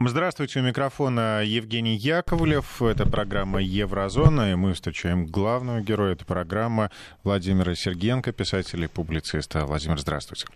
[0.00, 2.80] Здравствуйте, у микрофона Евгений Яковлев.
[2.82, 6.90] Это программа «Еврозона», и мы встречаем главного героя этой программы
[7.24, 9.66] Владимира Сергенко, писателя и публициста.
[9.66, 10.46] Владимир, здравствуйте.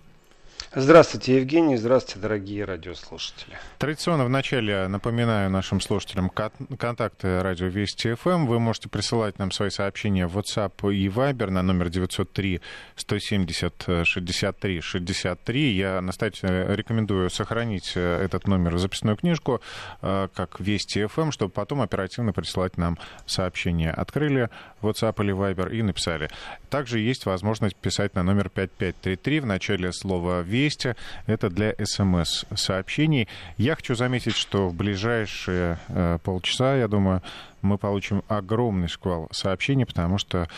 [0.74, 1.77] Здравствуйте, Евгений.
[1.77, 3.58] Здравствуйте, дорогие радиослушатели.
[3.76, 8.31] Традиционно вначале напоминаю нашим слушателям контакты радио Вести ФМ.
[8.31, 8.46] Эм.
[8.46, 12.63] Вы можете присылать нам свои сообщения в WhatsApp и Viber на номер 903
[12.96, 15.77] 170 63 63.
[15.77, 19.60] Я настоятельно рекомендую сохранить э, этот номер в записную книжку,
[20.00, 22.96] э, как Вести ФМ, эм, чтобы потом оперативно присылать нам
[23.27, 23.91] сообщения.
[23.91, 24.48] Открыли
[24.80, 26.30] WhatsApp или Viber и написали.
[26.70, 30.94] Также есть возможность писать на номер 5533 в начале слова «Вести» 200.
[31.26, 33.28] Это для смс-сообщений.
[33.56, 37.20] Я хочу заметить, что в ближайшие э, полчаса, я думаю,
[37.62, 40.48] мы получим огромный шквал сообщений, потому что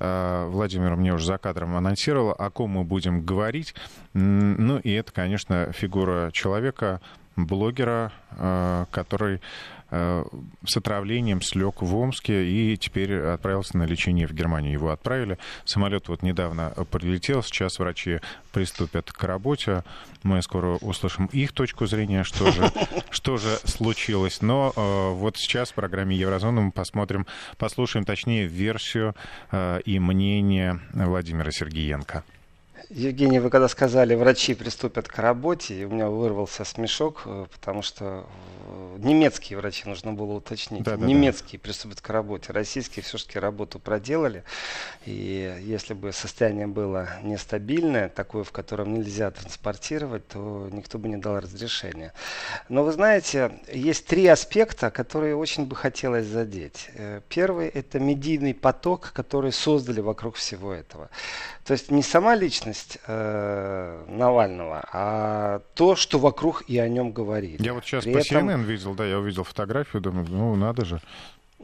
[0.00, 3.74] э, Владимир мне уже за кадром анонсировал, о ком мы будем говорить.
[4.12, 7.00] Ну и это, конечно, фигура человека,
[7.36, 9.40] блогера, э, который
[9.94, 14.72] с отравлением слег в Омске и теперь отправился на лечение в Германию.
[14.72, 15.38] Его отправили.
[15.64, 17.42] Самолет вот недавно прилетел.
[17.42, 18.20] Сейчас врачи
[18.52, 19.84] приступят к работе.
[20.22, 22.72] Мы скоро услышим их точку зрения, что же,
[23.10, 24.40] что же случилось.
[24.40, 27.26] Но э, вот сейчас в программе Еврозона мы посмотрим,
[27.58, 29.14] послушаем точнее версию
[29.52, 32.24] э, и мнение Владимира Сергеенко.
[32.90, 37.82] Евгений, вы когда сказали, врачи приступят к работе, и у меня вырвался смешок, э, потому
[37.82, 38.26] что
[38.66, 41.64] э, немецкие врачи, нужно было уточнить, да, да, немецкие да.
[41.64, 44.44] приступят к работе, российские все-таки работу проделали,
[45.06, 51.16] и если бы состояние было нестабильное, такое, в котором нельзя транспортировать, то никто бы не
[51.16, 52.12] дал разрешения.
[52.68, 56.90] Но вы знаете, есть три аспекта, которые очень бы хотелось задеть.
[56.94, 61.08] Э, первый– это медийный поток, который создали вокруг всего этого.
[61.64, 62.73] То есть не сама личность
[63.06, 67.62] э, Навального, а то, что вокруг и о нем говорили.
[67.62, 68.48] Я вот сейчас При по этом...
[68.48, 71.00] CNN видел, да, я увидел фотографию, думаю, ну надо же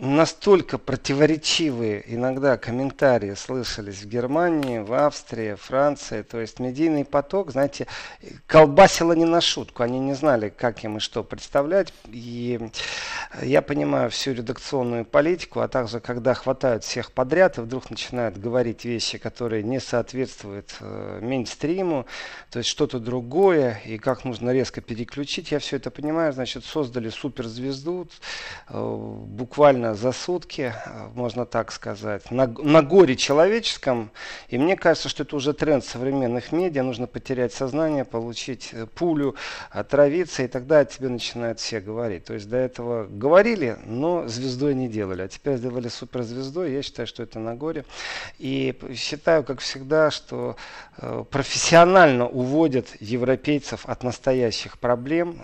[0.01, 6.23] настолько противоречивые иногда комментарии слышались в Германии, в Австрии, Франции.
[6.23, 7.87] То есть медийный поток, знаете,
[8.47, 9.83] колбасило не на шутку.
[9.83, 11.93] Они не знали, как им и что представлять.
[12.07, 12.71] И
[13.43, 18.87] я понимаю всю редакционную политику, а также когда хватают всех подряд и вдруг начинают говорить
[18.87, 22.07] вещи, которые не соответствуют э, мейнстриму,
[22.51, 25.53] то есть что-то другое, и как нужно резко переключить.
[25.53, 26.33] Я все это понимаю.
[26.33, 28.09] Значит, создали суперзвезду,
[28.71, 28.97] э,
[29.27, 34.11] буквально за сутки, э, можно так сказать, на, на горе человеческом.
[34.49, 36.83] И мне кажется, что это уже тренд современных медиа.
[36.83, 39.35] Нужно потерять сознание, получить э, пулю,
[39.71, 42.25] отравиться, и тогда тебе начинают все говорить.
[42.25, 45.23] То есть до этого говорили, но звездой не делали.
[45.23, 46.73] А теперь сделали суперзвездой.
[46.73, 47.85] Я считаю, что это на горе.
[48.39, 50.57] И считаю, как всегда, что
[50.99, 55.39] э, профессионально уводят европейцев от настоящих проблем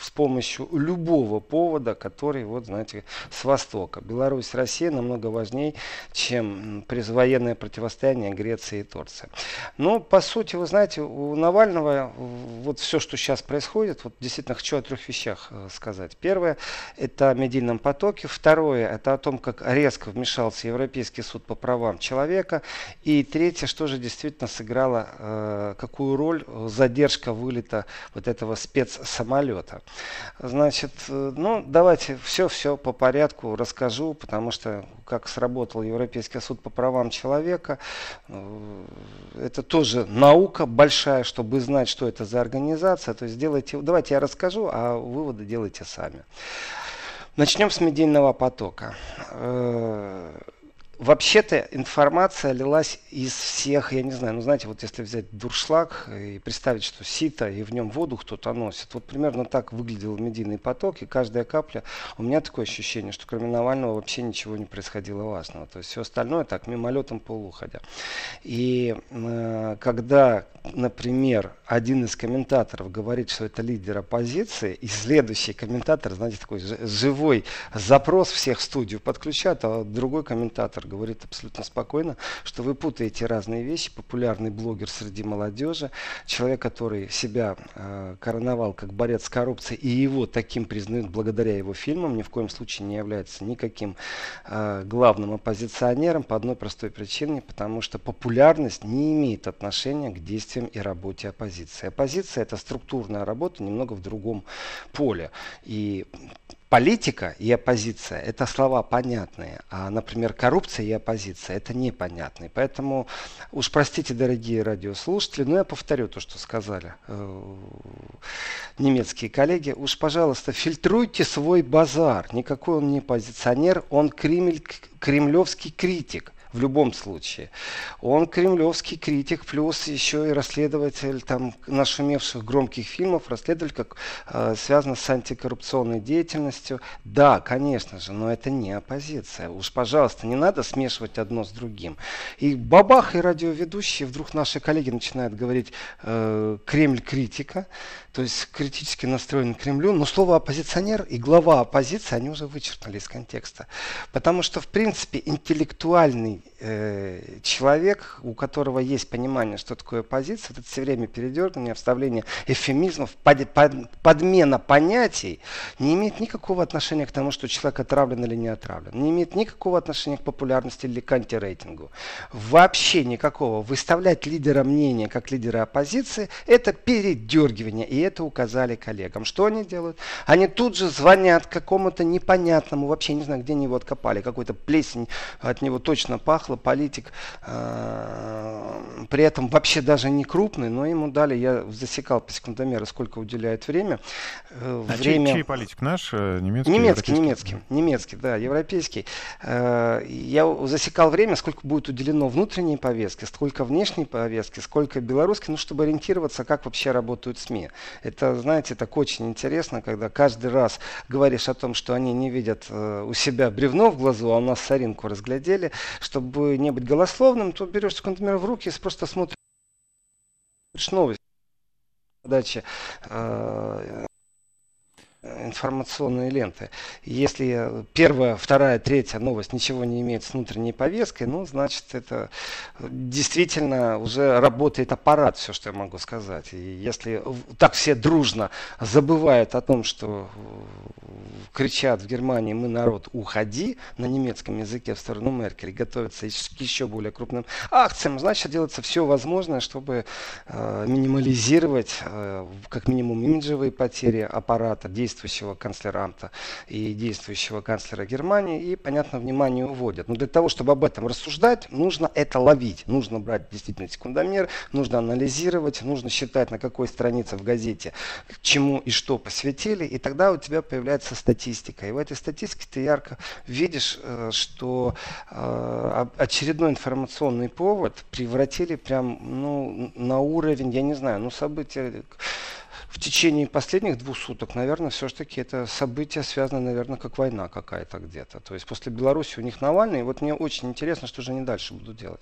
[0.00, 4.00] с помощью любого повода, который, вот, знаете, с Востока.
[4.00, 5.74] Беларусь, Россия намного важнее,
[6.12, 9.28] чем военное противостояние Греции и Турции.
[9.76, 14.78] Но, по сути, вы знаете, у Навального вот все, что сейчас происходит, вот действительно хочу
[14.78, 16.16] о трех вещах э, сказать.
[16.16, 16.56] Первое,
[16.96, 18.26] это о медийном потоке.
[18.26, 22.62] Второе, это о том, как резко вмешался Европейский суд по правам человека.
[23.02, 27.84] И третье, что же действительно сыграло, э, какую роль задержка вылета
[28.14, 29.82] вот этого спецсамолета.
[30.38, 36.60] Значит, э, ну, давайте все-все по порядку порядку расскажу, потому что как сработал Европейский суд
[36.60, 37.78] по правам человека,
[38.28, 38.84] э,
[39.40, 43.14] это тоже наука большая, чтобы знать, что это за организация.
[43.14, 46.22] То есть делайте, давайте я расскажу, а выводы делайте сами.
[47.36, 48.94] Начнем с медийного потока.
[51.02, 56.38] Вообще-то информация лилась из всех, я не знаю, ну знаете, вот если взять дуршлаг и
[56.38, 61.02] представить, что сито, и в нем воду кто-то носит, вот примерно так выглядел медийный поток,
[61.02, 61.82] и каждая капля,
[62.18, 65.66] у меня такое ощущение, что кроме Навального вообще ничего не происходило важного.
[65.66, 67.80] То есть все остальное так, мимолетом полуходя.
[68.44, 76.12] И э, когда, например, один из комментаторов говорит, что это лидер оппозиции, и следующий комментатор,
[76.12, 77.44] знаете, такой живой
[77.74, 83.62] запрос всех в студию подключат, а другой комментатор говорит абсолютно спокойно, что вы путаете разные
[83.62, 83.90] вещи.
[83.94, 85.90] Популярный блогер среди молодежи,
[86.26, 91.72] человек, который себя э, короновал как борец с коррупцией, и его таким признают благодаря его
[91.72, 93.96] фильмам, ни в коем случае не является никаким
[94.44, 100.66] э, главным оппозиционером по одной простой причине, потому что популярность не имеет отношения к действиям
[100.66, 101.86] и работе оппозиции.
[101.86, 104.44] Оппозиция это структурная работа немного в другом
[104.92, 105.30] поле.
[105.64, 106.06] И
[106.72, 112.48] политика и оппозиция– это слова понятные, а, например, коррупция и оппозиция– это непонятные.
[112.48, 113.06] Поэтому
[113.50, 117.56] уж простите, дорогие радиослушатели, но я повторю то, что сказали э,
[118.78, 119.72] немецкие коллеги.
[119.72, 122.32] Уж, пожалуйста, фильтруйте свой базар.
[122.32, 124.62] Никакой он не оппозиционер, он кремль,
[124.98, 127.50] кремлевский критик– в любом случае.
[128.00, 133.96] Он кремлевский критик, плюс еще и расследователь там нашумевших громких фильмов, расследователь, как
[134.28, 136.80] э, связано с антикоррупционной деятельностью.
[137.04, 139.48] Да, конечно же, но это не оппозиция.
[139.48, 141.96] Уж, пожалуйста, не надо смешивать одно с другим.
[142.38, 145.72] И бабах и радиоведущие, вдруг наши коллеги начинают говорить
[146.02, 147.66] э, Кремль критика,
[148.12, 152.98] то есть критически настроен к Кремлю, но слово оппозиционер и глава оппозиции они уже вычеркнули
[152.98, 153.66] из контекста.
[154.12, 160.62] Потому что, в принципе, интеллектуальный э, человек, у которого есть понимание, что такое оппозиция, это
[160.62, 165.40] все время передергивание, вставление эфемизмов, под, под, подмена понятий,
[165.78, 168.92] не имеет никакого отношения к тому, что человек отравлен или не отравлен.
[168.94, 171.90] Не имеет никакого отношения к популярности или к антирейтингу.
[172.32, 173.62] Вообще никакого.
[173.62, 177.86] Выставлять лидера мнения как лидера оппозиции, это передергивание.
[177.86, 179.24] И это указали коллегам.
[179.24, 179.98] Что они делают?
[180.26, 185.08] Они тут же звонят какому-то непонятному, вообще не знаю, где они его откопали, какой-то плесень
[185.40, 187.12] от него точно пахло, политик,
[187.46, 193.18] э, при этом вообще даже не крупный, но ему дали, я засекал по секундомеру, сколько
[193.18, 194.00] уделяет время.
[194.48, 195.26] Э, а время...
[195.26, 195.82] чей, чей политик?
[195.82, 196.70] Наш, э, немецкий?
[196.72, 199.04] Немецкий, немецкий, немецкий, да, европейский.
[199.42, 205.84] Я засекал время, сколько будет уделено внутренней повестке, сколько внешней повестки, сколько белорусской, ну, чтобы
[205.84, 207.68] ориентироваться, как вообще работают СМИ.
[208.02, 210.80] Это, знаете, так очень интересно, когда каждый раз
[211.10, 214.40] говоришь о том, что они не видят э, у себя бревно в глазу, а у
[214.40, 215.70] нас соринку разглядели.
[216.22, 219.34] Чтобы не быть голословным, то берешь секундомер в руки и просто смотришь
[220.92, 221.18] новость.
[222.22, 222.62] Дача
[223.10, 224.06] э,
[225.22, 226.70] информационные ленты.
[227.02, 232.30] Если первая, вторая, третья новость ничего не имеет с внутренней повесткой, ну, значит, это
[232.78, 236.52] действительно уже работает аппарат, все, что я могу сказать.
[236.52, 237.20] И если
[237.58, 240.28] так все дружно забывают о том, что
[241.52, 246.86] кричат в Германии «мы народ, уходи» на немецком языке в сторону Меркель, готовятся к еще
[246.86, 250.04] более крупным акциям, значит, делается все возможное, чтобы
[250.46, 256.30] э, минимализировать э, как минимум имиджевые потери аппарата, действующего канцлера Амта
[256.68, 260.08] и действующего канцлера Германии, и, понятно, внимание уводят.
[260.08, 262.84] Но для того, чтобы об этом рассуждать, нужно это ловить.
[262.86, 267.92] Нужно брать действительно секундомер, нужно анализировать, нужно считать, на какой странице в газете
[268.40, 271.41] чему и что посвятили, и тогда у тебя появляется статистика.
[271.88, 274.94] И в этой статистике ты ярко видишь, э, что
[275.30, 282.04] э, очередной информационный повод превратили прям ну, на уровень, я не знаю, ну события
[282.92, 288.40] в течение последних двух суток, наверное, все-таки это событие связано, наверное, как война какая-то где-то.
[288.40, 291.40] То есть после Беларуси у них Навальный, и вот мне очень интересно, что же они
[291.40, 292.20] дальше будут делать.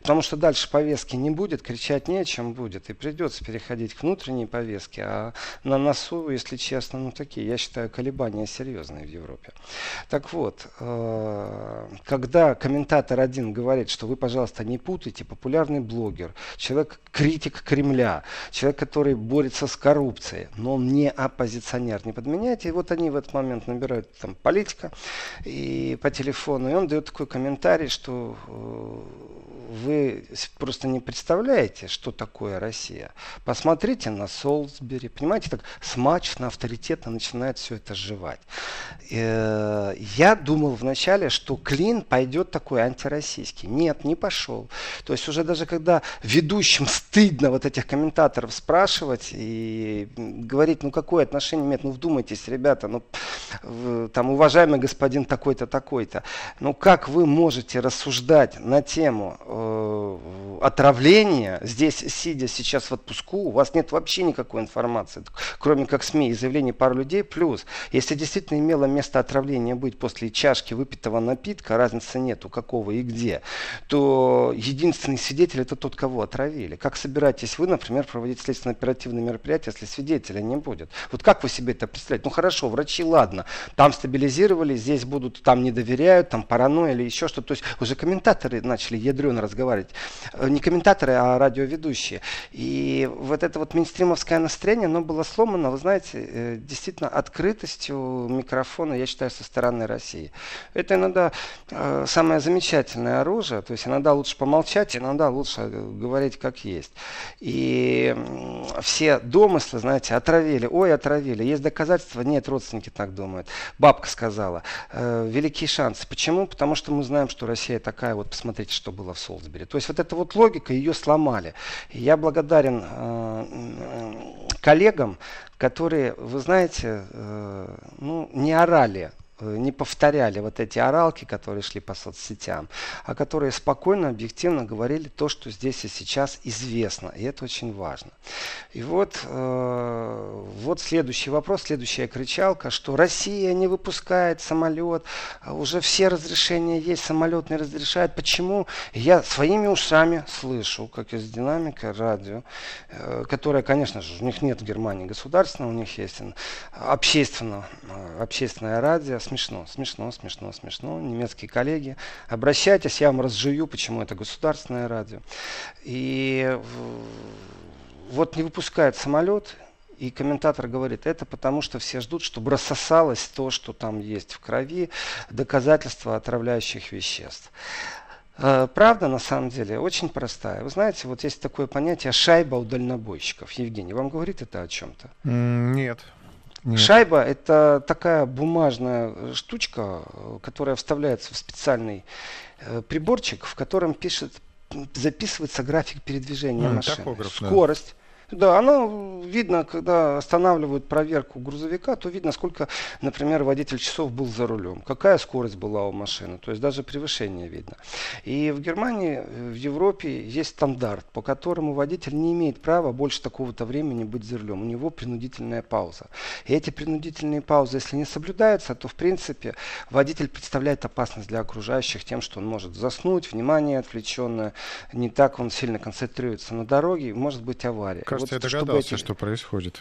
[0.00, 4.02] Потому что дальше повестки не будет, кричать не о чем будет, и придется переходить к
[4.02, 5.32] внутренней повестке, а
[5.64, 9.52] на носу, если честно, ну такие, я считаю, колебания серьезные в Европе.
[10.08, 17.00] Так вот, э, когда комментатор один говорит, что вы, пожалуйста, не путайте, популярный блогер, человек
[17.12, 22.68] критик Кремля, человек, который борется с коррупцией, коррупции, но он не оппозиционер, не подменяйте.
[22.68, 24.92] И вот они в этот момент набирают там политика
[25.44, 29.35] и по телефону, и он дает такой комментарий, что э,
[29.66, 30.24] вы
[30.58, 33.12] просто не представляете, что такое Россия.
[33.44, 38.40] Посмотрите на Солсбери, понимаете, так смачно, авторитетно начинает все это жевать.
[39.10, 43.68] Э, я думал вначале, что Клин пойдет такой антироссийский.
[43.68, 44.68] Нет, не пошел.
[45.04, 51.24] То есть уже даже когда ведущим стыдно вот этих комментаторов спрашивать и говорить, ну какое
[51.24, 53.02] отношение имеет, ну вдумайтесь, ребята, ну
[54.08, 56.22] там уважаемый господин такой-то, такой-то,
[56.60, 63.50] ну как вы можете рассуждать на тему э, отравления, здесь, сидя сейчас в отпуску, у
[63.50, 65.24] вас нет вообще никакой информации,
[65.58, 67.22] кроме как СМИ и заявлений пару людей.
[67.24, 73.02] Плюс, если действительно имело место отравления быть после чашки выпитого напитка, разницы нету какого и
[73.02, 73.42] где,
[73.88, 76.76] то единственный свидетель это тот, кого отравили.
[76.76, 80.90] Как собираетесь вы, например, проводить следственно-оперативные мероприятия, если свидетеля не будет?
[81.10, 82.28] Вот как вы себе это представляете?
[82.28, 87.28] Ну хорошо, врачи, ладно, там стабилизировали, здесь будут, там не доверяют, там паранойя или еще
[87.28, 87.48] что-то.
[87.48, 89.90] То есть уже комментаторы начали ядрено разговаривать.
[90.34, 92.20] Э, не комментаторы, а радиоведущие.
[92.52, 97.96] И вот это вот мейнстримовское настроение, оно было сломано, вы знаете, э, действительно открытостью
[98.28, 100.30] микрофона я считаю, со стороны России.
[100.74, 101.32] Это иногда
[101.70, 106.92] э, самое замечательное оружие, то есть иногда лучше помолчать, иногда лучше говорить как есть.
[107.40, 108.14] И
[108.80, 113.48] все домыслы, знаете, отравили, ой, отравили, есть доказательства, нет, родственники так думают.
[113.78, 114.62] Бабка сказала,
[114.92, 116.06] великие шансы.
[116.08, 116.46] Почему?
[116.46, 119.64] Потому что мы знаем, что Россия такая, вот посмотрите, что было в Солсбери.
[119.64, 121.54] То есть вот эта вот логика, ее сломали.
[121.90, 123.44] Я благодарен э,
[124.60, 125.18] коллегам,
[125.58, 131.94] которые, вы знаете, э, ну, не орали не повторяли вот эти оралки, которые шли по
[131.94, 132.68] соцсетям,
[133.04, 137.12] а которые спокойно, объективно говорили то, что здесь и сейчас известно.
[137.16, 138.10] И это очень важно.
[138.72, 145.04] И вот, э, вот следующий вопрос, следующая кричалка, что Россия не выпускает самолет,
[145.40, 148.14] а уже все разрешения есть, самолет не разрешает.
[148.14, 148.66] Почему?
[148.92, 152.42] Я своими ушами слышу, как из динамика радио,
[152.88, 156.22] э, которое, конечно же, у них нет в Германии государственного, у них есть
[156.72, 161.00] общественное, э, общественное радио, смешно, смешно, смешно, смешно.
[161.00, 161.96] Немецкие коллеги,
[162.28, 165.20] обращайтесь, я вам разжую, почему это государственное радио.
[165.82, 166.58] И
[168.10, 169.56] вот не выпускает самолет,
[169.98, 174.40] и комментатор говорит, это потому что все ждут, чтобы рассосалось то, что там есть в
[174.40, 174.90] крови,
[175.30, 177.50] доказательства отравляющих веществ.
[178.38, 180.62] Э, правда, на самом деле, очень простая.
[180.62, 183.50] Вы знаете, вот есть такое понятие шайба у дальнобойщиков.
[183.52, 185.10] Евгений, вам говорит это о чем-то?
[185.24, 186.00] Нет.
[186.66, 186.80] Нет.
[186.80, 190.02] Шайба это такая бумажная штучка,
[190.42, 192.04] которая вставляется в специальный
[192.58, 194.32] э, приборчик, в котором пишет,
[194.94, 197.16] записывается график передвижения mm, машины.
[197.30, 197.94] Скорость.
[197.96, 202.66] Да да, оно видно, когда останавливают проверку грузовика, то видно, сколько,
[203.00, 207.46] например, водитель часов был за рулем, какая скорость была у машины, то есть даже превышение
[207.46, 207.76] видно.
[208.24, 213.64] И в Германии, в Европе есть стандарт, по которому водитель не имеет права больше такого-то
[213.64, 214.62] времени быть за рулем.
[214.62, 216.06] У него принудительная пауза.
[216.46, 219.54] И эти принудительные паузы, если не соблюдаются, то в принципе
[219.90, 224.52] водитель представляет опасность для окружающих тем, что он может заснуть, внимание отвлеченное,
[224.92, 229.00] не так он сильно концентрируется на дороге, может быть авария кажется, вот, я догадался, эти...
[229.02, 229.80] что происходит.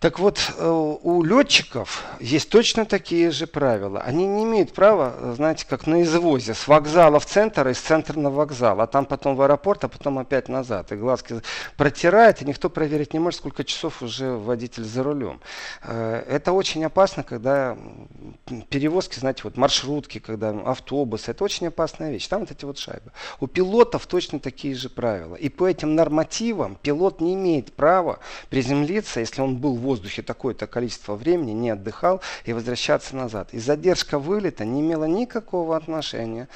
[0.00, 4.00] Так вот, э, у летчиков есть точно такие же правила.
[4.00, 8.30] Они не имеют права, знаете, как на извозе, с вокзала в центр, из центра на
[8.30, 10.92] вокзал, а там потом в аэропорт, а потом опять назад.
[10.92, 11.40] И глазки
[11.78, 15.40] протирает, и никто проверить не может, сколько часов уже водитель за рулем.
[15.82, 17.78] Э, это очень опасно, когда
[18.68, 22.26] перевозки, знаете, вот маршрутки, когда автобусы, это очень опасная вещь.
[22.26, 23.12] Там вот эти вот шайбы.
[23.40, 25.36] У пилотов точно такие же правила.
[25.36, 28.18] И по этим нормативам пилот не имеет права
[28.50, 33.48] приземлиться, если он был в воздухе такое-то количество времени, не отдыхал и возвращаться назад.
[33.52, 36.48] И задержка вылета не имела никакого отношения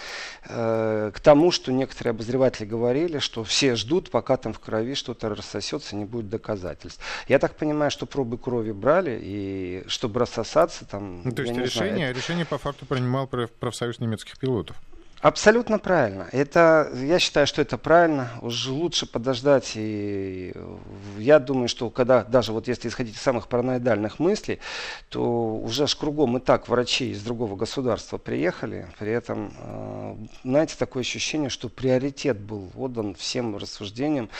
[0.45, 5.29] э, к тому, что некоторые обозреватели говорили, что все ждут, пока там в крови что-то
[5.29, 7.03] рассосется, не будет доказательств.
[7.29, 11.23] Я так понимаю, что пробы крови брали, и чтобы рассосаться там...
[11.25, 12.19] Ну, то есть решение, знаю, это...
[12.19, 14.77] решение по факту принимал профсоюз немецких пилотов?
[15.21, 16.29] Абсолютно правильно.
[16.33, 18.31] Это, я считаю, что это правильно.
[18.41, 19.73] Уже лучше подождать.
[19.75, 20.55] И
[21.19, 24.61] я думаю, что когда, даже вот если исходить из самых параноидальных мыслей,
[25.11, 28.87] то уже ж кругом и так врачи из другого государства приехали.
[28.99, 34.31] При этом, э, знаете, такое ощущение, что приоритет был отдан всем рассуждениям.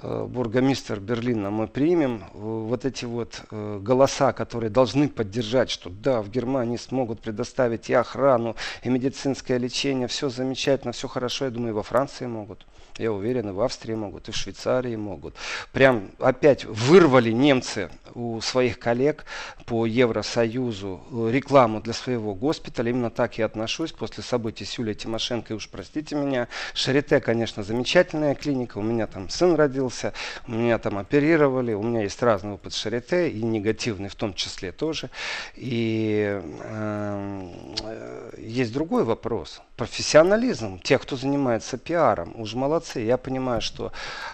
[0.00, 2.24] Э, бургомистр Берлина мы примем.
[2.34, 7.94] Вот эти вот э, голоса, которые должны поддержать, что да, в Германии смогут предоставить и
[7.94, 12.66] охрану, и медицинское лечение, все все замечательно, все хорошо, я думаю, и во Франции могут.
[12.98, 15.34] Я уверен, и в Австрии могут, и в Швейцарии могут.
[15.72, 19.26] Прям опять вырвали немцы у своих коллег
[19.66, 22.90] по Евросоюзу рекламу для своего госпиталя.
[22.90, 25.52] Именно так я отношусь после событий с Юлией Тимошенко.
[25.52, 28.78] И уж простите меня, Шарите, конечно, замечательная клиника.
[28.78, 30.14] У меня там сын родился,
[30.48, 34.72] у меня там оперировали, у меня есть разный опыт Шарите, и негативный в том числе
[34.72, 35.10] тоже.
[35.54, 37.48] И э,
[38.38, 39.60] есть другой вопрос.
[39.76, 42.32] Профессионализм тех, кто занимается пиаром.
[42.40, 42.85] Уж молодцы.
[42.94, 43.92] Я понимаю, что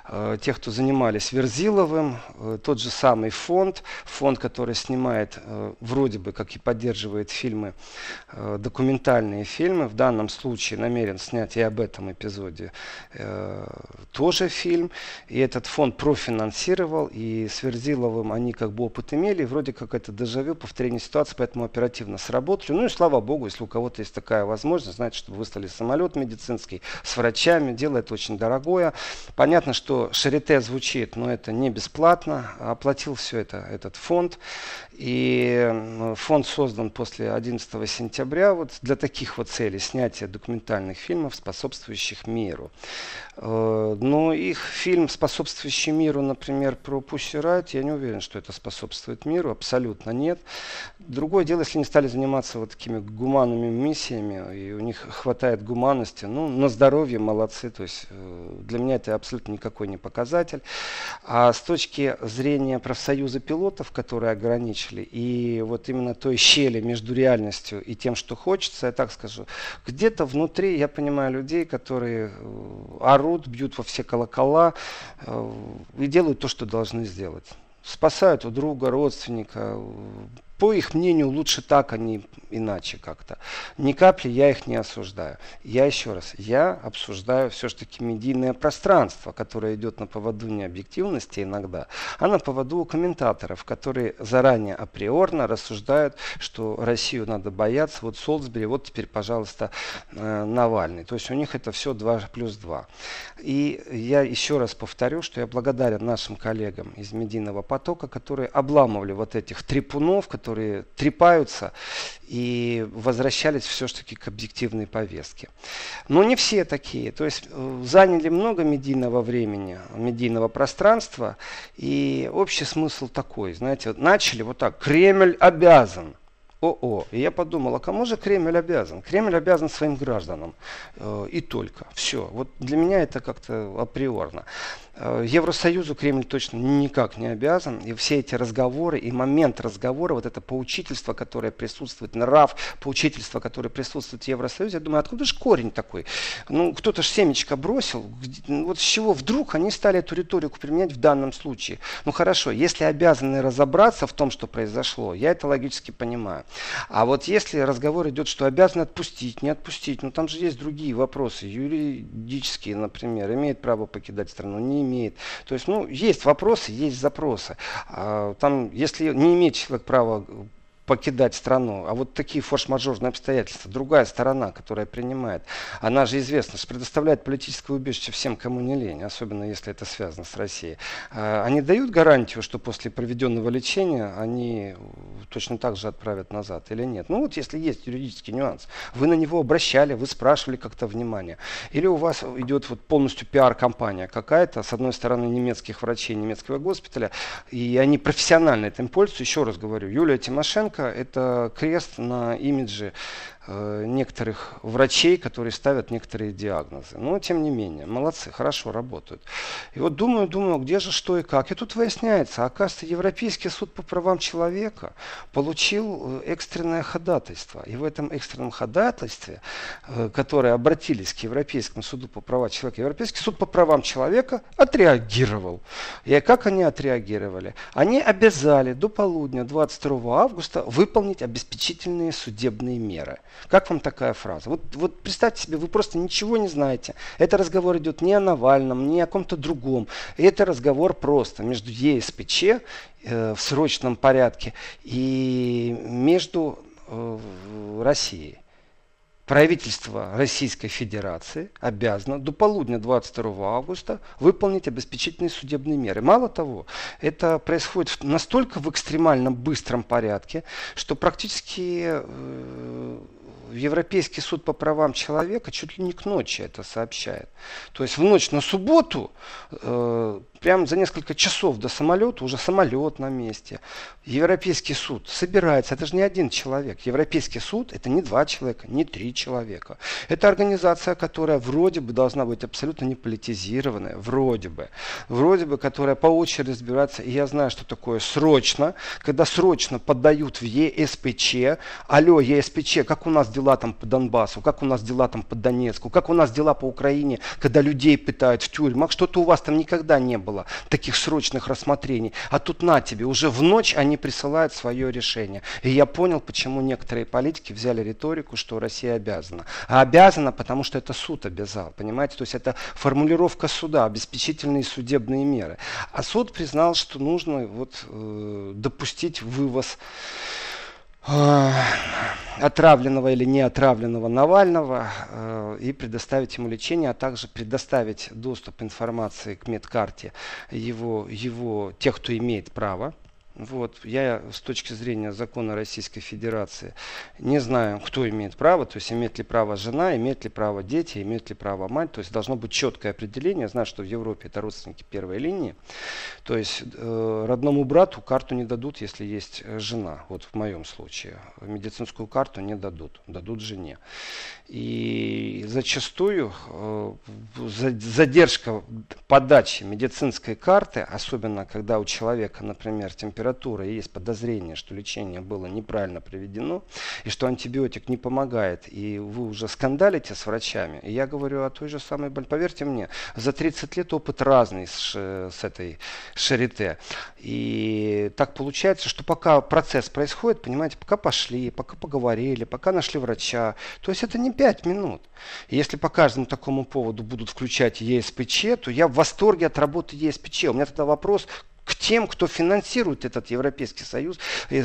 [0.08, 6.18] э, те, кто занимались Верзиловым, э, тот же самый фонд, фонд, который снимает, э, вроде
[6.18, 7.72] бы, как и поддерживает фильмы,
[8.32, 12.72] э, документальные фильмы, в данном случае намерен снять и об этом эпизоде
[13.14, 13.66] э,
[14.12, 14.90] тоже фильм.
[15.28, 19.94] И этот фонд профинансировал, и с Верзиловым они как бы опыт имели, и вроде как
[19.94, 22.76] это дежавю, повторение ситуации, поэтому оперативно сработали.
[22.76, 26.82] Ну и слава богу, если у кого-то есть такая возможность, знаете, что выставили самолет медицинский
[27.02, 28.92] с врачами, дело это очень дорогое.
[29.36, 32.50] Понятно, что Шарите звучит, но это не бесплатно.
[32.58, 34.38] Оплатил все это этот фонд.
[34.92, 42.26] И фонд создан после 11 сентября вот для таких вот целей снятия документальных фильмов, способствующих
[42.26, 42.70] миру.
[43.36, 48.52] Э, но их фильм, способствующий миру, например, про Пусси Райт, я не уверен, что это
[48.52, 50.40] способствует миру, абсолютно нет.
[50.98, 56.26] Другое дело, если они стали заниматься вот такими гуманными миссиями, и у них хватает гуманности,
[56.26, 60.62] ну, на здоровье молодцы, то есть э, для меня это абсолютно никакой не показатель.
[61.24, 67.82] А с точки зрения профсоюза пилотов, которые ограничили, и вот именно той щели между реальностью
[67.82, 69.46] и тем, что хочется, я так скажу,
[69.86, 72.32] где-то внутри я понимаю людей, которые
[73.00, 74.74] орут э, орут, бьют во все колокола
[75.20, 75.52] э,
[75.98, 77.48] и делают то, что должны сделать.
[77.82, 79.78] Спасают у друга, родственника,
[80.62, 83.38] по их мнению, лучше так, а не иначе как-то.
[83.78, 85.38] Ни капли я их не осуждаю.
[85.64, 91.88] Я еще раз, я обсуждаю все-таки медийное пространство, которое идет на поводу необъективности иногда,
[92.20, 97.98] а на поводу у комментаторов, которые заранее априорно рассуждают, что Россию надо бояться.
[98.02, 99.72] Вот Солсбери, вот теперь, пожалуйста,
[100.12, 101.02] э, Навальный.
[101.02, 102.86] То есть у них это все 2 плюс 2.
[103.40, 109.10] И я еще раз повторю, что я благодарен нашим коллегам из медийного потока, которые обламывали
[109.10, 111.72] вот этих трипунов, которые которые трепаются
[112.28, 115.48] и возвращались все-таки к объективной повестке.
[116.08, 117.10] Но не все такие.
[117.10, 121.36] То есть э, заняли много медийного времени, медийного пространства,
[121.78, 126.14] и общий смысл такой, знаете, начали вот так, Кремль обязан.
[126.60, 127.06] О-о.
[127.10, 129.02] И я подумал, а кому же Кремль обязан?
[129.02, 130.54] Кремль обязан своим гражданам.
[130.96, 131.86] Э, и только.
[131.94, 132.28] Все.
[132.32, 134.44] Вот для меня это как-то априорно.
[134.94, 137.78] Э, Евросоюзу Кремль точно никак не обязан.
[137.78, 143.70] И все эти разговоры, и момент разговора, вот это поучительство, которое присутствует, нрав, поучительство, которое
[143.70, 146.04] присутствует в Евросоюзе, я думаю, откуда же корень такой?
[146.48, 148.04] Ну, кто-то же семечко бросил.
[148.48, 151.78] Ну, вот с чего вдруг они стали эту риторику применять в данном случае?
[152.04, 156.44] Ну, хорошо, если обязаны разобраться в том, что произошло, я это логически понимаю.
[156.90, 160.94] А вот если разговор идет, что обязаны отпустить, не отпустить, ну, там же есть другие
[160.94, 165.14] вопросы, юридические, например, имеет право покидать страну, не имеет.
[165.46, 167.56] То есть, ну, есть вопросы, есть запросы.
[167.88, 170.24] А, там, если не имеет человек права
[170.86, 171.86] покидать страну.
[171.86, 175.44] А вот такие форс-мажорные обстоятельства, другая сторона, которая принимает,
[175.80, 180.24] она же известна, что предоставляет политическое убежище всем, кому не лень, особенно если это связано
[180.24, 180.78] с Россией.
[181.12, 184.74] А, они дают гарантию, что после проведенного лечения они
[185.30, 187.08] точно так же отправят назад или нет?
[187.08, 191.38] Ну вот если есть юридический нюанс, вы на него обращали, вы спрашивали как-то внимание.
[191.70, 197.12] Или у вас идет вот полностью пиар-компания какая-то, с одной стороны немецких врачей, немецкого госпиталя,
[197.50, 199.22] и они профессионально этим пользуются.
[199.22, 202.92] Еще раз говорю, Юлия Тимошенко Лукашенко– это крест на имидже
[203.48, 206.96] некоторых врачей, которые ставят некоторые диагнозы.
[206.96, 209.22] Но тем не менее, молодцы, хорошо работают.
[209.74, 211.50] И вот думаю, думаю, где же что и как.
[211.50, 214.92] И тут выясняется, оказывается, Европейский суд по правам человека
[215.32, 217.62] получил э, экстренное ходатайство.
[217.66, 219.40] И в этом экстренном ходатайстве,
[219.88, 225.60] э, которые обратились к Европейскому суду по правам человека, Европейский суд по правам человека отреагировал.
[226.04, 227.54] И как они отреагировали?
[227.74, 233.18] Они обязали до полудня 22 августа выполнить обеспечительные судебные меры.
[233.48, 234.50] Как вам такая фраза?
[234.50, 236.94] Вот, вот представьте себе, вы просто ничего не знаете.
[237.18, 239.88] Это разговор идет не о Навальном, не о ком-то другом.
[240.16, 242.44] Это разговор просто между ЕСПЧ
[243.04, 247.18] э, в срочном порядке и между э,
[247.82, 248.42] Россией.
[249.26, 256.02] Правительство Российской Федерации обязано до полудня 22 августа выполнить обеспечительные судебные меры.
[256.02, 256.66] Мало того,
[257.00, 260.42] это происходит настолько в экстремально быстром порядке,
[260.74, 262.98] что практически э,
[263.54, 267.28] Европейский суд по правам человека чуть ли не к ночи это сообщает.
[267.72, 269.12] То есть в ночь на субботу
[269.50, 273.60] э, прямо за несколько часов до самолета, уже самолет на месте.
[274.04, 276.80] Европейский суд собирается, это же не один человек.
[276.80, 279.78] Европейский суд это не два человека, не три человека.
[280.08, 284.68] Это организация, которая вроде бы должна быть абсолютно не политизированная, вроде бы.
[285.08, 287.02] Вроде бы, которая по очереди разбирается.
[287.02, 291.58] И я знаю, что такое срочно, когда срочно подают в ЕСПЧ.
[291.86, 295.36] Алло, ЕСПЧ, как у нас дела там по Донбассу, как у нас дела там по
[295.36, 299.40] Донецку, как у нас дела по Украине, когда людей пытают в тюрьмах, что-то у вас
[299.40, 302.12] там никогда не было было таких срочных рассмотрений.
[302.30, 305.42] А тут на тебе, уже в ночь они присылают свое решение.
[305.62, 309.44] И я понял, почему некоторые политики взяли риторику, что Россия обязана.
[309.68, 312.16] А обязана, потому что это суд обязал, понимаете?
[312.16, 315.58] То есть это формулировка суда, обеспечительные судебные меры.
[315.92, 319.78] А суд признал, что нужно вот, э, допустить вывоз
[322.40, 329.34] отравленного или не отравленного Навального э, и предоставить ему лечение, а также предоставить доступ информации
[329.34, 330.12] к медкарте
[330.50, 332.94] его, его, тех, кто имеет право
[333.34, 336.74] вот, я с точки зрения закона Российской Федерации
[337.18, 341.00] не знаю, кто имеет право, то есть имеет ли право жена, имеет ли право дети,
[341.02, 343.42] имеет ли право мать, то есть должно быть четкое определение.
[343.42, 345.54] Я знаю, что в Европе это родственники первой линии,
[346.24, 351.18] то есть э, родному брату карту не дадут, если есть жена, вот в моем случае.
[351.40, 353.78] Медицинскую карту не дадут, дадут жене.
[354.48, 356.94] И зачастую э,
[357.48, 358.62] задержка
[359.08, 365.46] подачи медицинской карты, особенно когда у человека, например, температура и есть подозрение, что лечение было
[365.46, 366.64] неправильно проведено,
[367.04, 370.80] и что антибиотик не помогает, и вы уже скандалите с врачами.
[370.82, 372.30] И я говорю о той же самой больнице.
[372.30, 375.78] Поверьте мне, за 30 лет опыт разный с, с этой
[376.14, 376.78] шарите.
[377.18, 383.54] И так получается, что пока процесс происходит, понимаете, пока пошли, пока поговорили, пока нашли врача,
[383.80, 385.02] то есть это не 5 минут.
[385.48, 389.96] И если по каждому такому поводу будут включать ЕСПЧ, то я в восторге от работы
[389.96, 390.44] ЕСПЧ.
[390.44, 391.26] У меня тогда вопрос,
[391.64, 394.18] к тем, кто финансирует этот Европейский Союз,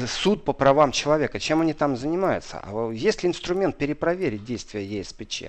[0.08, 2.60] суд по правам человека, чем они там занимаются.
[2.64, 5.44] А есть ли инструмент перепроверить действия ЕСПЧ?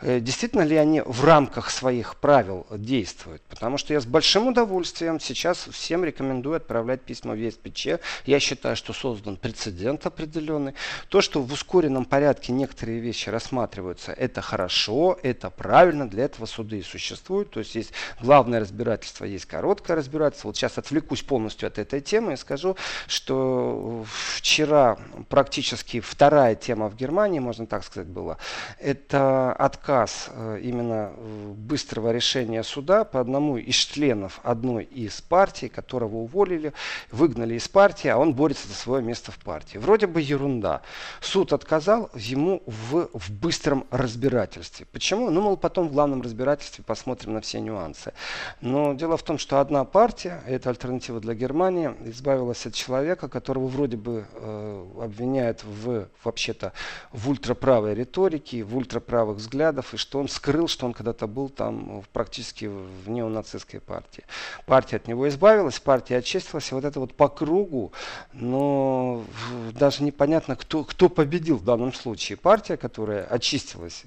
[0.00, 3.42] Э, действительно ли они в рамках своих правил действуют?
[3.42, 8.00] Потому что я с большим удовольствием сейчас всем рекомендую отправлять письма в ЕСПЧ.
[8.26, 10.74] Я считаю, что создан прецедент определенный.
[11.08, 16.78] То, что в ускоренном порядке некоторые вещи рассматриваются, это хорошо, это правильно, для этого суды
[16.78, 17.50] и существуют.
[17.50, 20.48] То есть есть главное разбирательство, есть короткое разбирательство.
[20.48, 24.04] Вот сейчас отвлекусь полностью от этой темы и скажу, что
[24.36, 28.36] вчера практически вторая тема в Германии, можно так сказать, была.
[28.78, 35.68] Это отказ э, именно э, быстрого решения суда по одному из членов одной из партий,
[35.68, 36.72] которого уволили,
[37.10, 39.78] выгнали из партии, а он борется за свое место в партии.
[39.78, 40.82] Вроде бы ерунда.
[41.20, 44.86] Суд отказал ему в, в быстром разбирательстве.
[44.92, 45.30] Почему?
[45.30, 48.12] Ну, мол, потом в главном разбирательстве посмотрим на все нюансы.
[48.60, 53.66] Но дело в том, что одна партия, это альтернатива для Германии, избавилась от человека, которого
[53.66, 56.72] вроде бы э, обвиняют в, вообще-то,
[57.12, 62.02] в ультраправой риторике, в ультраправых взглядах, и что он скрыл, что он когда-то был там
[62.12, 64.24] практически в неонацистской партии.
[64.66, 67.92] Партия от него избавилась, партия очистилась, и вот это вот по кругу,
[68.32, 69.24] но
[69.72, 72.36] даже непонятно, кто, кто победил в данном случае.
[72.36, 74.04] Партия, которая очистилась,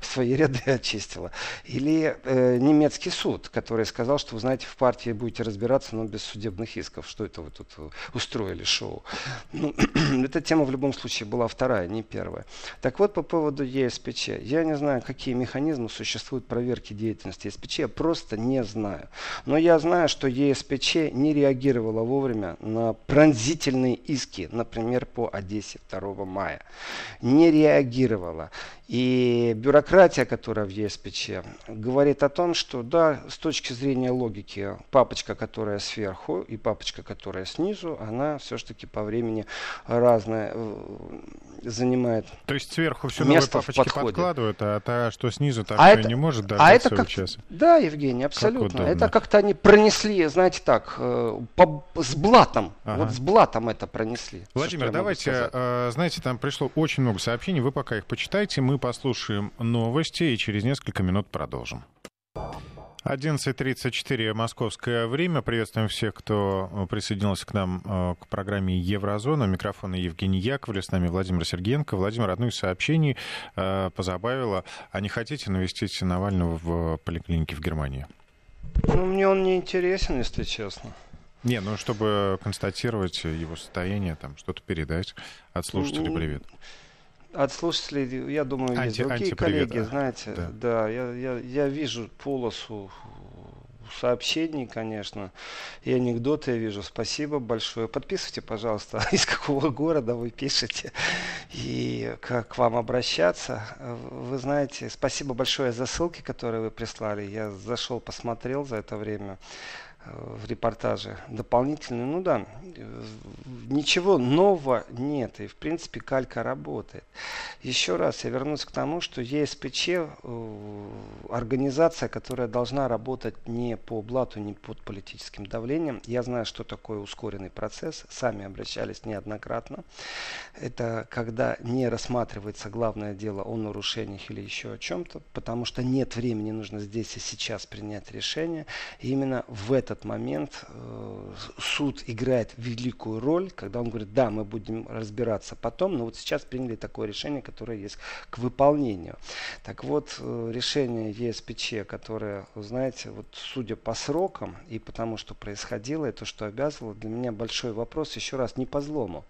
[0.00, 1.30] в свои ряды очистила,
[1.64, 6.22] или э, немецкий суд, который сказал, что, вы знаете, в партии будете разбираться, но без
[6.22, 7.06] судебных исков.
[7.06, 7.68] Что это вы тут
[8.14, 9.02] устроили шоу?
[9.52, 9.74] Ну,
[10.24, 12.44] эта тема в любом случае была вторая, не первая.
[12.80, 14.28] Так вот, по поводу ЕСПЧ.
[14.40, 17.80] Я не знаю, какие механизмы существуют проверки деятельности ЕСПЧ.
[17.80, 19.08] Я просто не знаю.
[19.46, 26.24] Но я знаю, что ЕСПЧ не реагировала вовремя на пронзительные иски, например, по Одессе 2
[26.24, 26.62] мая.
[27.20, 28.50] Не реагировала.
[28.90, 31.30] И бюрократия, которая в ЕСПЧ,
[31.68, 37.44] говорит о том, что да, с точки зрения логики, папочка, которая сверху и папочка, которая
[37.44, 39.46] снизу, она все-таки по времени
[39.86, 40.76] разная э,
[41.62, 42.26] занимает.
[42.46, 46.16] То есть сверху все новые папочки подкладывают, а та, что снизу, так а это, не
[46.16, 47.38] может даже а это как, час.
[47.48, 48.80] Да, Евгений, абсолютно.
[48.80, 52.72] Как это как-то они пронесли, знаете так, э, по, с блатом.
[52.82, 53.04] Ага.
[53.04, 54.42] Вот с блатом это пронесли.
[54.52, 59.52] Владимир, давайте, э, знаете, там пришло очень много сообщений, вы пока их почитайте, мы послушаем
[59.58, 61.84] новости и через несколько минут продолжим.
[63.04, 65.40] 11.34 московское время.
[65.40, 69.44] Приветствуем всех, кто присоединился к нам э, к программе «Еврозона».
[69.44, 71.96] Микрофон Евгений Яковлев, с нами Владимир Сергеенко.
[71.96, 73.16] Владимир, одно из сообщений
[73.56, 74.64] э, позабавило.
[74.92, 78.06] А не хотите навестить Навального в поликлинике в Германии?
[78.82, 80.92] Ну, мне он не интересен, если честно.
[81.42, 85.14] Не, ну, чтобы констатировать его состояние, там, что-то передать
[85.54, 86.42] от слушателей привет
[87.32, 91.68] от слушателей, я думаю, есть Анти, другие коллеги, а, знаете, да, да я, я, я
[91.68, 92.90] вижу полосу
[93.98, 95.32] сообщений, конечно,
[95.82, 96.82] и анекдоты я вижу.
[96.82, 97.88] Спасибо большое.
[97.88, 100.92] Подписывайте, пожалуйста, из какого города вы пишете
[101.52, 103.62] и как к вам обращаться.
[104.10, 107.22] Вы знаете, спасибо большое за ссылки, которые вы прислали.
[107.22, 109.38] Я зашел, посмотрел за это время
[110.06, 112.06] в репортаже дополнительные.
[112.06, 112.46] Ну да,
[113.68, 115.40] ничего нового нет.
[115.40, 117.04] И в принципе калька работает.
[117.62, 120.90] Еще раз я вернусь к тому, что ЕСПЧ э,
[121.28, 126.00] организация, которая должна работать не по блату, не под политическим давлением.
[126.06, 128.04] Я знаю, что такое ускоренный процесс.
[128.08, 129.84] Сами обращались неоднократно.
[130.58, 136.16] Это когда не рассматривается главное дело о нарушениях или еще о чем-то, потому что нет
[136.16, 138.64] времени, нужно здесь и сейчас принять решение.
[139.00, 144.30] И именно в этом этот момент э, суд играет великую роль, когда он говорит, да,
[144.30, 147.98] мы будем разбираться потом, но вот сейчас приняли такое решение, которое есть
[148.30, 149.16] к выполнению.
[149.64, 156.06] Так вот, э, решение ЕСПЧ, которое, знаете, вот судя по срокам и потому, что происходило,
[156.06, 159.24] и то, что обязывало, для меня большой вопрос, еще раз, не по злому.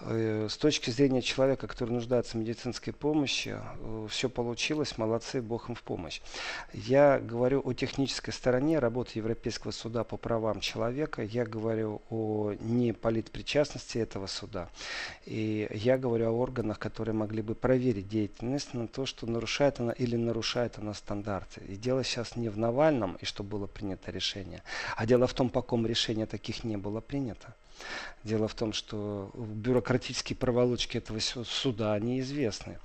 [0.00, 3.56] Э, с точки зрения человека, который нуждается в медицинской помощи,
[4.08, 6.20] все получилось, молодцы, Бог им в помощь.
[6.72, 12.92] Я говорю о технической стороне работы Европейского суда по правам человека, я говорю о не
[12.92, 14.68] политпричастности этого суда,
[15.26, 19.92] и я говорю о органах, которые могли бы проверить деятельность на то, что нарушает она
[19.92, 21.60] или нарушает она стандарты.
[21.68, 24.62] И дело сейчас не в Навальном, и что было принято решение,
[24.96, 27.54] а дело в том, по какому решению таких не было принято.
[28.22, 32.78] Дело в том, что бюрократические проволочки этого суда неизвестны.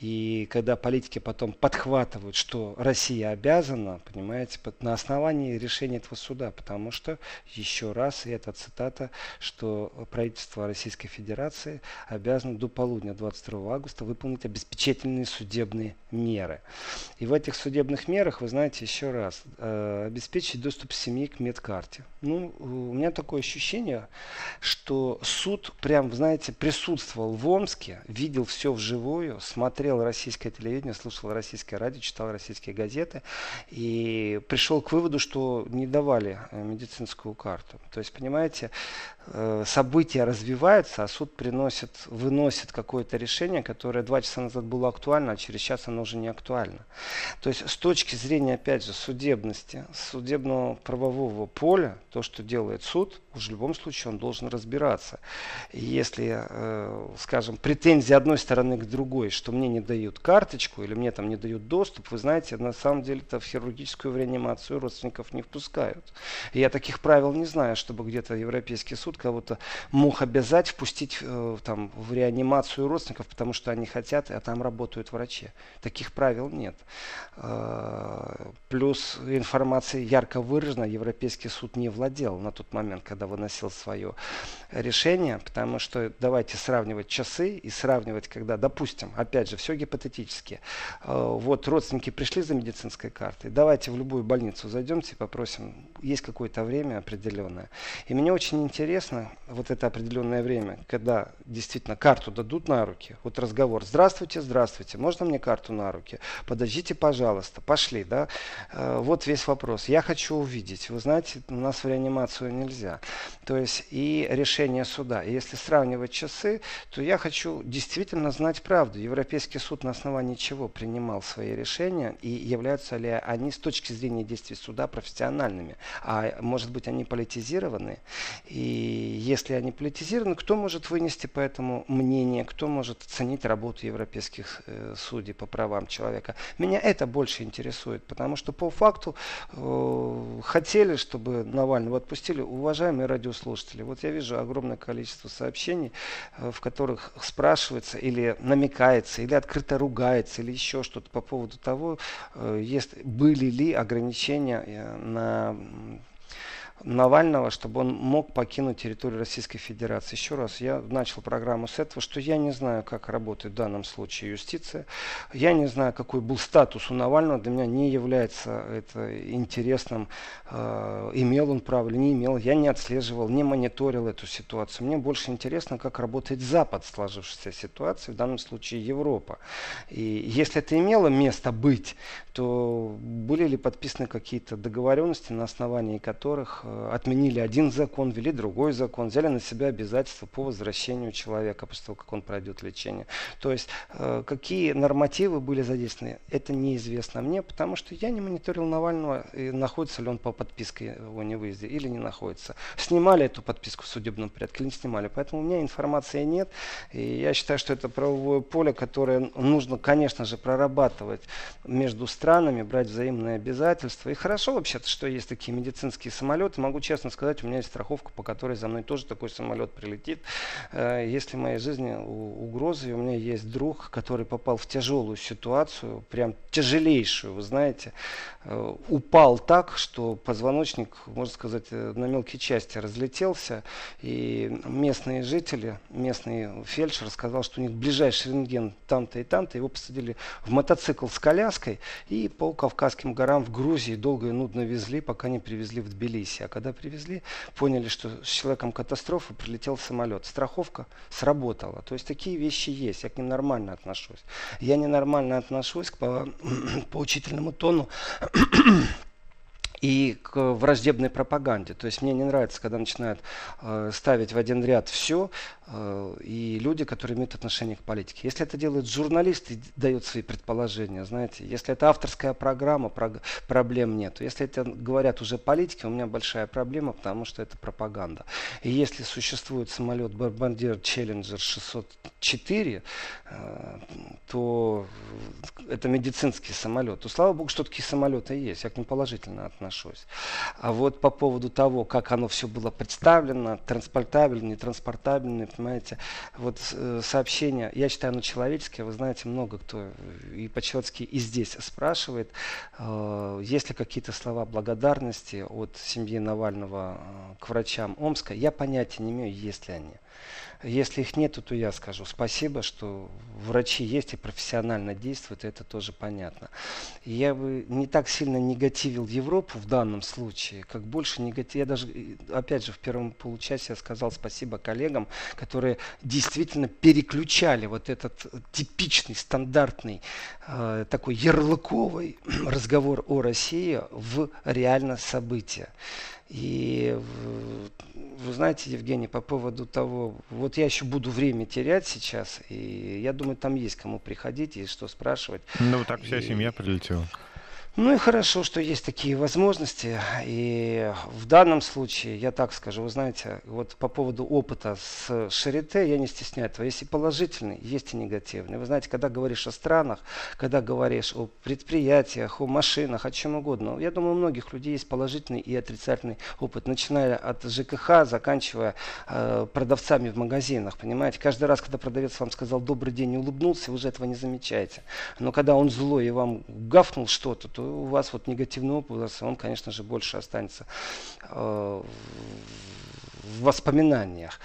[0.00, 6.92] И когда политики потом подхватывают, что Россия обязана, понимаете, на основании решения этого суда, потому
[6.92, 14.04] что, еще раз, и это цитата, что правительство Российской Федерации обязано до полудня 22 августа
[14.04, 16.60] выполнить обеспечительные судебные меры.
[17.18, 22.04] И в этих судебных мерах, вы знаете, еще раз, э, обеспечить доступ семьи к медкарте.
[22.20, 24.06] Ну, у меня такое ощущение,
[24.60, 31.32] что суд прям, знаете, присутствовал в Омске, видел все вживую, смотрел смотрел российское телевидение, слушал
[31.32, 33.22] российское радио, читал российские газеты
[33.70, 37.78] и пришел к выводу, что не давали э, медицинскую карту.
[37.90, 38.70] То есть, понимаете,
[39.28, 45.32] э, события развиваются, а суд приносит, выносит какое-то решение, которое два часа назад было актуально,
[45.32, 46.84] а через час оно уже не актуально.
[47.40, 53.22] То есть с точки зрения, опять же, судебности, судебного правового поля, то, что делает суд,
[53.34, 55.18] уж в любом случае он должен разбираться.
[55.72, 60.94] Если, э, скажем, претензии одной стороны к другой, что мне не не дают карточку или
[60.94, 65.42] мне там не дают доступ, вы знаете, на самом деле-то в хирургическую реанимацию родственников не
[65.42, 66.12] впускают.
[66.52, 69.58] Я таких правил не знаю, чтобы где-то Европейский суд кого-то
[69.92, 75.12] мог обязать впустить э, там, в реанимацию родственников, потому что они хотят, а там работают
[75.12, 75.48] врачи.
[75.80, 76.76] Таких правил нет.
[77.36, 84.14] Э, плюс информация ярко выражена, Европейский суд не владел на тот момент, когда выносил свое
[84.72, 90.60] решение, потому что давайте сравнивать часы и сравнивать, когда, допустим, опять же, все гипотетически.
[91.02, 96.22] Э, вот родственники пришли за медицинской картой, давайте в любую больницу зайдемте и попросим, есть
[96.22, 97.70] какое-то время определенное.
[98.06, 103.38] И мне очень интересно вот это определенное время, когда действительно карту дадут на руки, вот
[103.38, 106.18] разговор, здравствуйте, здравствуйте, можно мне карту на руки?
[106.46, 108.28] Подождите, пожалуйста, пошли, да?
[108.72, 109.88] Э, вот весь вопрос.
[109.88, 113.00] Я хочу увидеть, вы знаете, у нас в реанимацию нельзя.
[113.44, 115.22] То есть и решение суда.
[115.22, 118.98] И если сравнивать часы, то я хочу действительно знать правду.
[118.98, 124.24] Европейский суд на основании чего принимал свои решения и являются ли они с точки зрения
[124.24, 125.76] действий суда профессиональными.
[126.02, 127.98] А может быть они политизированы.
[128.46, 134.62] И если они политизированы, кто может вынести по этому мнение, кто может оценить работу европейских
[134.66, 136.34] э, судей по правам человека.
[136.58, 139.14] Меня это больше интересует, потому что по факту
[139.52, 143.82] э, хотели, чтобы Навального отпустили, уважаемые радиослушатели.
[143.82, 145.92] Вот я вижу огромное количество сообщений,
[146.36, 151.98] э, в которых спрашивается или намекается, или открыто ругается, или еще что-то по поводу того,
[152.34, 155.56] э, есть, были ли ограничения э, на
[156.84, 160.14] Навального, чтобы он мог покинуть территорию Российской Федерации.
[160.14, 163.82] Еще раз, я начал программу с этого, что я не знаю, как работает в данном
[163.82, 164.86] случае юстиция.
[165.32, 167.40] Я не знаю, какой был статус у Навального.
[167.40, 170.08] Для меня не является это интересным,
[170.50, 172.36] э, имел он право или не имел.
[172.36, 174.86] Я не отслеживал, не мониторил эту ситуацию.
[174.86, 179.38] Мне больше интересно, как работает Запад в сложившейся ситуации, в данном случае Европа.
[179.90, 181.96] И если это имело место быть,
[182.38, 188.72] то были ли подписаны какие-то договоренности, на основании которых Э, отменили один закон, ввели другой
[188.72, 193.06] закон, взяли на себя обязательства по возвращению человека после того, как он пройдет лечение.
[193.40, 198.64] То есть э, какие нормативы были задействованы, это неизвестно мне, потому что я не мониторил
[198.64, 202.54] Навального, и находится ли он по подписке о невыезде или не находится.
[202.76, 205.10] Снимали эту подписку в судебном порядке или не снимали.
[205.14, 206.48] Поэтому у меня информации нет.
[206.92, 211.22] И я считаю, что это правовое поле, которое нужно, конечно же, прорабатывать
[211.64, 212.27] между странами,
[212.64, 214.10] брать взаимные обязательства.
[214.10, 218.10] И хорошо вообще-то, что есть такие медицинские самолеты, могу честно сказать, у меня есть страховка,
[218.14, 220.20] по которой за мной тоже такой самолет прилетит.
[220.72, 226.04] Э, если в моей жизни угрозы, у меня есть друг, который попал в тяжелую ситуацию,
[226.10, 227.94] прям тяжелейшую, вы знаете,
[228.44, 233.64] э, упал так, что позвоночник, можно сказать, э, на мелкие части разлетелся,
[234.02, 239.68] и местные жители, местный фельдшер сказал, что у них ближайший рентген там-то и там-то, его
[239.68, 245.00] посадили в мотоцикл с коляской и по Кавказским горам в Грузии долго и нудно везли,
[245.00, 247.22] пока не привезли в Тбилиси А когда привезли,
[247.54, 250.26] поняли, что с человеком катастрофа, прилетел самолет.
[250.26, 251.82] Страховка сработала.
[251.82, 253.04] То есть такие вещи есть.
[253.04, 254.24] Я к ним нормально отношусь.
[254.60, 255.98] Я ненормально отношусь к
[256.90, 257.88] поучительному тону
[259.80, 261.74] и к враждебной пропаганде.
[261.74, 263.20] То есть мне не нравится, когда начинают
[263.62, 265.30] э, ставить в один ряд все,
[266.20, 268.20] и люди, которые имеют отношение к политике.
[268.22, 274.20] Если это делают журналисты дают свои предположения, знаете, если это авторская программа, прог- проблем нет.
[274.20, 278.24] Если это говорят уже политики, у меня большая проблема, потому что это пропаганда.
[278.62, 282.82] И если существует самолет Бомбардир Challenger 604,
[283.30, 283.78] э,
[284.26, 284.86] то
[285.68, 287.00] это медицинский самолет.
[287.00, 288.64] То слава богу, что такие самолеты есть.
[288.64, 290.06] Я к ним положительно отношусь.
[290.58, 295.98] А вот по поводу того, как оно все было представлено, транспортабельно, нетранспортабельно, понимаете,
[296.36, 299.88] вот э, сообщение, я считаю, оно человеческое, вы знаете, много кто
[300.32, 302.30] и по-человечески и здесь спрашивает,
[302.78, 309.02] э, есть ли какие-то слова благодарности от семьи Навального э, к врачам Омска, я понятия
[309.02, 309.94] не имею, есть ли они.
[310.64, 315.92] Если их нету, то я скажу спасибо, что врачи есть и профессионально действуют, это тоже
[315.92, 316.50] понятно.
[317.04, 321.54] Я бы не так сильно негативил Европу в данном случае, как больше негатив.
[321.54, 321.88] Я даже,
[322.32, 329.14] опять же, в первом получасе я сказал спасибо коллегам, которые действительно переключали вот этот типичный,
[329.14, 330.02] стандартный,
[330.48, 335.68] э, такой ярлыковый разговор о России в реально события.
[336.28, 336.98] И
[338.18, 343.12] вы знаете, Евгений, по поводу того, вот я еще буду время терять сейчас, и я
[343.12, 345.40] думаю, там есть кому приходить и что спрашивать.
[345.58, 346.22] Ну, так вся и...
[346.22, 347.06] семья прилетела.
[347.80, 350.00] Ну и хорошо, что есть такие возможности.
[350.26, 355.88] И в данном случае, я так скажу, вы знаете, вот по поводу опыта с Шарите,
[355.88, 356.64] я не стесняю этого.
[356.64, 358.58] Есть и положительный, есть и негативный.
[358.58, 360.00] Вы знаете, когда говоришь о странах,
[360.36, 364.88] когда говоришь о предприятиях, о машинах, о чем угодно, я думаю, у многих людей есть
[364.88, 368.74] положительный и отрицательный опыт, начиная от ЖКХ, заканчивая
[369.06, 371.20] э, продавцами в магазинах, понимаете.
[371.20, 374.82] Каждый раз, когда продавец вам сказал «добрый день» и улыбнулся, вы уже этого не замечаете.
[375.20, 379.36] Но когда он злой и вам гафнул что-то, то у вас вот негативный опыт, он,
[379.36, 380.66] конечно же, больше останется
[381.22, 381.82] э,
[383.22, 384.40] в воспоминаниях.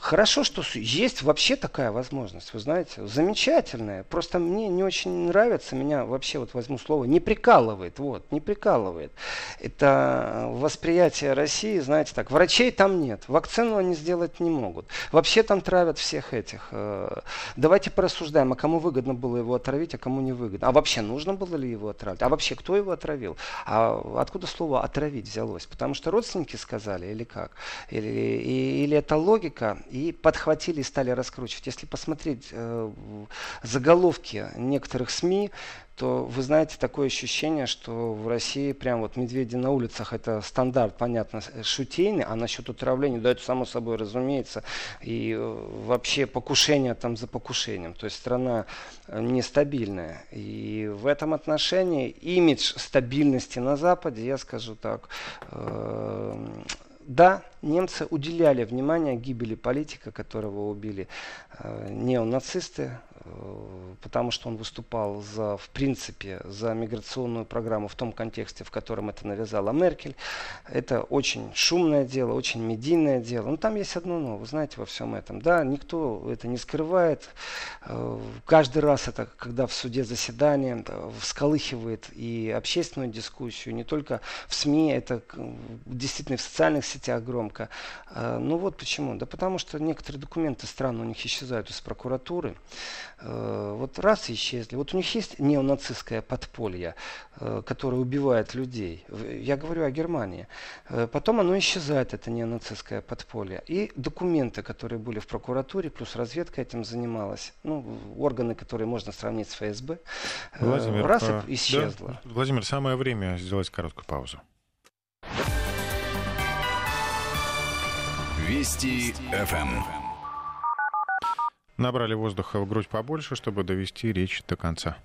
[0.00, 4.04] Хорошо, что есть вообще такая возможность, вы знаете, замечательная.
[4.04, 9.10] Просто мне не очень нравится, меня вообще, вот возьму слово, не прикалывает, вот, не прикалывает.
[9.58, 14.86] Это восприятие России, знаете, так, врачей там нет, вакцину они сделать не могут.
[15.10, 16.68] Вообще там травят всех этих.
[16.70, 17.18] Э,
[17.56, 20.68] давайте порассуждаем, а кому выгодно было его отравить, а кому не выгодно.
[20.68, 22.22] А вообще нужно было ли его отравить?
[22.22, 23.36] А вообще кто его отравил?
[23.66, 25.66] А откуда слово отравить взялось?
[25.66, 27.50] Потому что родственники сказали или как?
[27.90, 29.78] Или, или это логика?
[29.90, 31.66] И подхватили и стали раскручивать.
[31.66, 32.90] Если посмотреть э,
[33.62, 35.50] заголовки некоторых СМИ,
[35.98, 40.96] то вы знаете такое ощущение, что в России прям вот медведи на улицах это стандарт,
[40.96, 44.62] понятно, шутейный, а насчет отравления, да, это само собой разумеется,
[45.02, 48.66] и э, вообще покушение там за покушением, то есть страна
[49.08, 50.22] э, нестабильная.
[50.30, 55.08] И в этом отношении имидж стабильности на Западе, я скажу так,
[55.50, 56.46] э,
[57.08, 61.08] да, немцы уделяли внимание гибели политика, которого убили
[61.58, 62.92] э, неонацисты,
[63.24, 68.70] Э, потому что он выступал за, в принципе за миграционную программу в том контексте, в
[68.70, 70.14] котором это навязала Меркель.
[70.68, 73.48] Это очень шумное дело, очень медийное дело.
[73.50, 75.40] Но там есть одно но, вы знаете, во всем этом.
[75.40, 77.28] Да, никто это не скрывает.
[77.82, 80.84] Э, каждый раз это, когда в суде заседание,
[81.20, 85.22] всколыхивает и общественную дискуссию, не только в СМИ, это
[85.86, 87.47] действительно в социальных сетях громко.
[88.10, 89.16] Э, ну вот почему.
[89.16, 92.56] Да потому что некоторые документы странно у них исчезают из прокуратуры.
[93.20, 94.76] Э, вот раз исчезли.
[94.76, 96.94] Вот у них есть неонацистское подполье,
[97.40, 99.04] э, которое убивает людей.
[99.40, 100.46] Я говорю о Германии.
[100.88, 103.62] Э, потом оно исчезает, это неонацистское подполье.
[103.66, 107.52] И документы, которые были в прокуратуре, плюс разведка этим занималась.
[107.64, 109.98] Ну, органы, которые можно сравнить с ФСБ.
[110.60, 112.20] Владимир, раз и исчезло.
[112.24, 114.40] Да, Владимир, самое время сделать короткую паузу.
[118.48, 119.82] Вести ФМ.
[121.76, 124.96] Набрали воздуха в грудь побольше, чтобы довести речь до конца.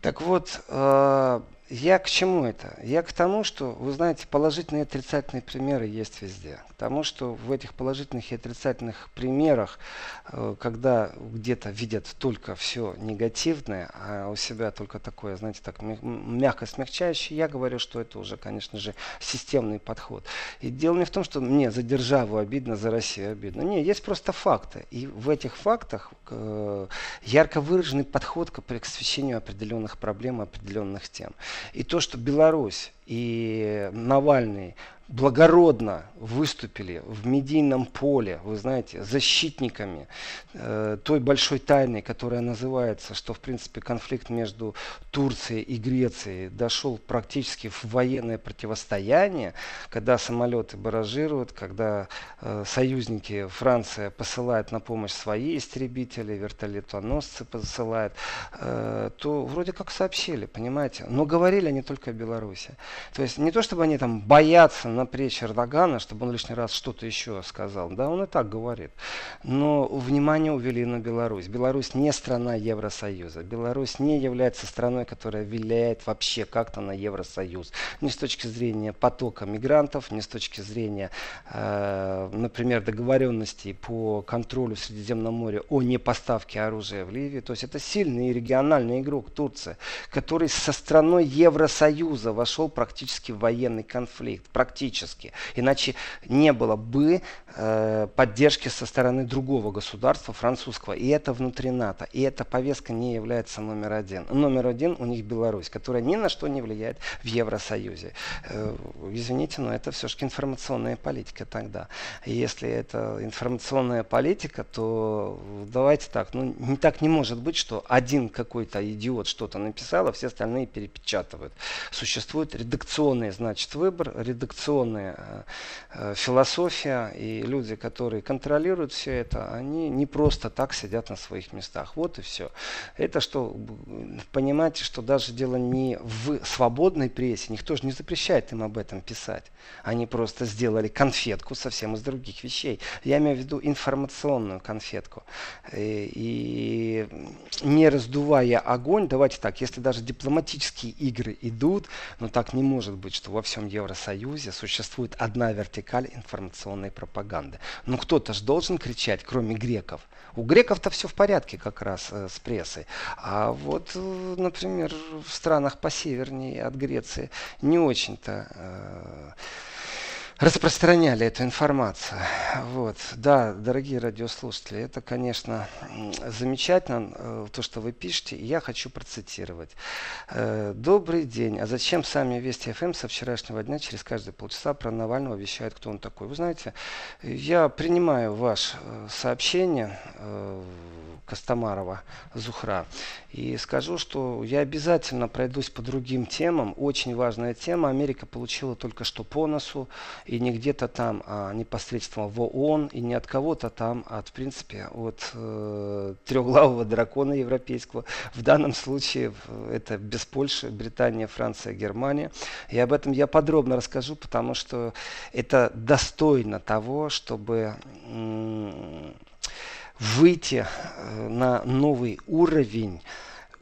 [0.00, 2.78] Так вот, э, я к чему это?
[2.82, 6.60] Я к тому, что, вы знаете, положительные и отрицательные примеры есть везде.
[6.70, 9.80] К тому, что в этих положительных и отрицательных примерах,
[10.30, 16.66] э, когда где-то видят только все негативное, а у себя только такое, знаете, так мягко
[16.66, 20.24] смягчающее, я говорю, что это уже, конечно же, системный подход.
[20.60, 23.62] И дело не в том, что мне за державу обидно, за Россию обидно.
[23.62, 24.86] Не, есть просто факты.
[24.92, 26.86] И в этих фактах э,
[27.22, 31.32] ярко выраженный подход к освещению определенных проблем, определенных тем.
[31.72, 34.74] И то, что Беларусь и Навальный
[35.08, 40.08] благородно выступили в медийном поле, вы знаете, защитниками
[40.52, 44.74] э, той большой тайны, которая называется, что в принципе конфликт между
[45.12, 49.54] Турцией и Грецией дошел практически в военное противостояние,
[49.90, 52.08] когда самолеты баражируют, когда
[52.40, 58.12] э, союзники Франция посылает на помощь свои истребители, вертолетоносцы посылает,
[58.58, 62.74] э, то вроде как сообщили, понимаете, но говорили они только о Беларуси.
[63.14, 67.06] То есть не то, чтобы они там боятся напречь Эрдогана, чтобы он лишний раз что-то
[67.06, 67.90] еще сказал.
[67.90, 68.90] Да, он и так говорит.
[69.42, 71.46] Но внимание увели на Беларусь.
[71.46, 73.42] Беларусь не страна Евросоюза.
[73.42, 77.72] Беларусь не является страной, которая влияет вообще как-то на Евросоюз.
[78.00, 81.10] Ни с точки зрения потока мигрантов, ни с точки зрения,
[81.52, 87.42] э, например, договоренностей по контролю в Средиземном море о непоставке оружия в Ливию.
[87.42, 89.78] То есть это сильный региональный игрок Турция,
[90.10, 92.85] который со страной Евросоюза вошел практически
[93.32, 94.48] в военный конфликт.
[94.50, 95.32] Практически практически.
[95.54, 95.94] Иначе
[96.28, 97.22] не было бы
[97.56, 100.92] э, поддержки со стороны другого государства, французского.
[100.92, 102.06] И это внутри НАТО.
[102.12, 104.26] И эта повестка не является номер один.
[104.30, 108.12] Номер один у них Беларусь, которая ни на что не влияет в Евросоюзе.
[108.50, 108.76] Э,
[109.12, 111.88] извините, но это все-таки информационная политика тогда.
[112.24, 115.40] Если это информационная политика, то
[115.72, 116.34] давайте так.
[116.34, 120.66] Ну, не так не может быть, что один какой-то идиот что-то написал, а все остальные
[120.66, 121.52] перепечатывают.
[121.90, 125.42] Существует редакционный, значит, выбор, редакционный традиционная э,
[125.92, 131.52] э, философия, и люди, которые контролируют все это, они не просто так сидят на своих
[131.52, 131.96] местах.
[131.96, 132.50] Вот и все.
[132.96, 133.56] Это что,
[134.32, 139.00] понимаете, что даже дело не в свободной прессе, никто же не запрещает им об этом
[139.00, 139.44] писать.
[139.82, 142.80] Они просто сделали конфетку совсем из других вещей.
[143.04, 145.22] Я имею в виду информационную конфетку.
[145.72, 147.08] И, и
[147.62, 151.86] не раздувая огонь, давайте так, если даже дипломатические игры идут,
[152.20, 157.58] но так не может быть, что во всем Евросоюзе существует одна вертикаль информационной пропаганды.
[157.86, 160.00] Но кто-то же должен кричать, кроме греков.
[160.34, 162.86] У греков-то все в порядке как раз э, с прессой.
[163.16, 164.92] А вот, э, например,
[165.26, 167.30] в странах посевернее от Греции
[167.62, 169.30] не очень-то э,
[170.38, 172.20] распространяли эту информацию.
[172.72, 172.96] Вот.
[173.16, 175.66] Да, дорогие радиослушатели, это, конечно,
[176.26, 178.36] замечательно, э, то, что вы пишете.
[178.36, 179.70] Я хочу процитировать.
[180.28, 181.58] Э, Добрый день.
[181.58, 185.88] А зачем сами Вести ФМ со вчерашнего дня через каждые полчаса про Навального вещают, кто
[185.88, 186.28] он такой?
[186.28, 186.74] Вы знаете,
[187.22, 189.98] я принимаю ваше э, сообщение
[191.26, 192.02] Костомарова
[192.34, 192.86] Зухра.
[193.32, 196.72] И скажу, что я обязательно пройдусь по другим темам.
[196.76, 197.90] Очень важная тема.
[197.90, 199.88] Америка получила только что по носу.
[200.26, 202.88] И не где-то там, а непосредственно в ООН.
[202.88, 208.04] И не от кого-то там, а в принципе от э, трехглавого дракона европейского.
[208.34, 209.32] В данном случае
[209.70, 212.30] это без Польши, Британия, Франция, Германия.
[212.70, 214.92] И об этом я подробно расскажу, потому что
[215.32, 217.74] это достойно того, чтобы
[219.98, 223.00] выйти э, на новый уровень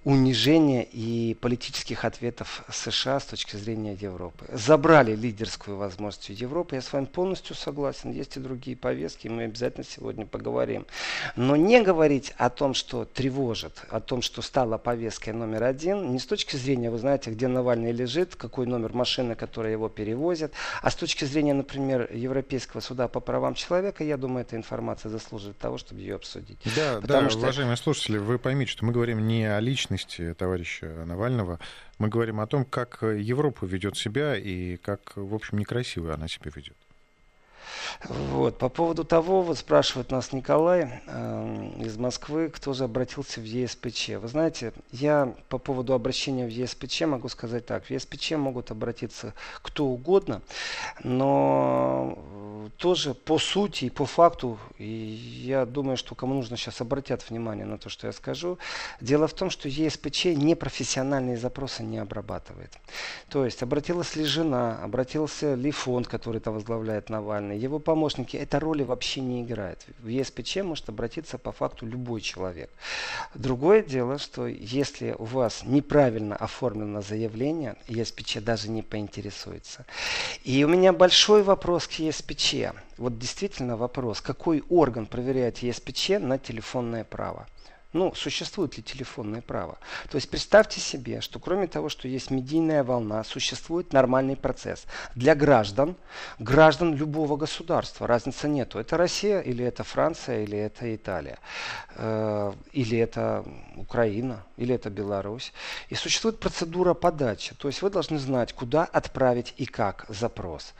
[0.04, 4.44] унижения и политических ответов США с точки зрения Европы.
[4.52, 6.74] Забрали лидерскую возможность у Европы.
[6.74, 8.12] Я с вами полностью согласен.
[8.12, 10.86] Есть и другие повестки, мы обязательно сегодня поговорим.
[11.36, 16.18] Но не говорить о том, что тревожит, о том, что стала повесткой номер один, не
[16.18, 20.52] с точки зрения, вы знаете, где Навальный лежит, какой номер машины, которая его перевозит,
[20.82, 25.56] а с точки зрения, например, Европейского суда по правам человека, я думаю, эта информация заслуживает
[25.56, 26.58] того, чтобы ее обсудить.
[26.76, 27.38] Да, Потому да, что...
[27.38, 31.58] уважаемые слушатели, вы поймите, что мы говорим не о личности личности товарища Навального.
[31.98, 36.50] Мы говорим о том, как Европа ведет себя и как, в общем, некрасиво она себя
[36.54, 36.76] ведет.
[38.08, 38.58] Вот.
[38.58, 44.10] По поводу того, вот спрашивает нас Николай э, из Москвы, кто же обратился в ЕСПЧ.
[44.20, 47.84] Вы знаете, я по поводу обращения в ЕСПЧ могу сказать так.
[47.84, 49.32] В ЕСПЧ могут обратиться
[49.62, 50.42] кто угодно,
[51.02, 52.18] но
[52.76, 57.66] тоже по сути и по факту, и я думаю, что кому нужно сейчас обратят внимание
[57.66, 58.58] на то, что я скажу.
[59.00, 62.72] Дело в том, что ЕСПЧ непрофессиональные запросы не обрабатывает.
[63.28, 68.60] То есть обратилась ли жена, обратился ли фонд, который там возглавляет Навальный, его помощники, эта
[68.60, 69.84] роли вообще не играет.
[69.98, 72.70] В ЕСПЧ может обратиться по факту любой человек.
[73.34, 79.84] Другое дело, что если у вас неправильно оформлено заявление, ЕСПЧ даже не поинтересуется.
[80.44, 82.53] И у меня большой вопрос к ЕСПЧ.
[82.98, 87.46] Вот действительно вопрос, какой орган проверяет ЕСПЧ на телефонное право?
[87.94, 89.78] Ну, существует ли телефонное право?
[90.10, 94.84] То есть представьте себе, что кроме того, что есть медийная волна, существует нормальный процесс
[95.14, 95.94] для граждан,
[96.40, 98.08] граждан любого государства.
[98.08, 98.80] Разницы нету.
[98.80, 101.38] Это Россия или это Франция или это Италия,
[101.94, 103.44] э, или это
[103.76, 105.52] Украина, или это Беларусь.
[105.88, 107.54] И существует процедура подачи.
[107.54, 110.74] То есть вы должны знать, куда отправить и как запрос.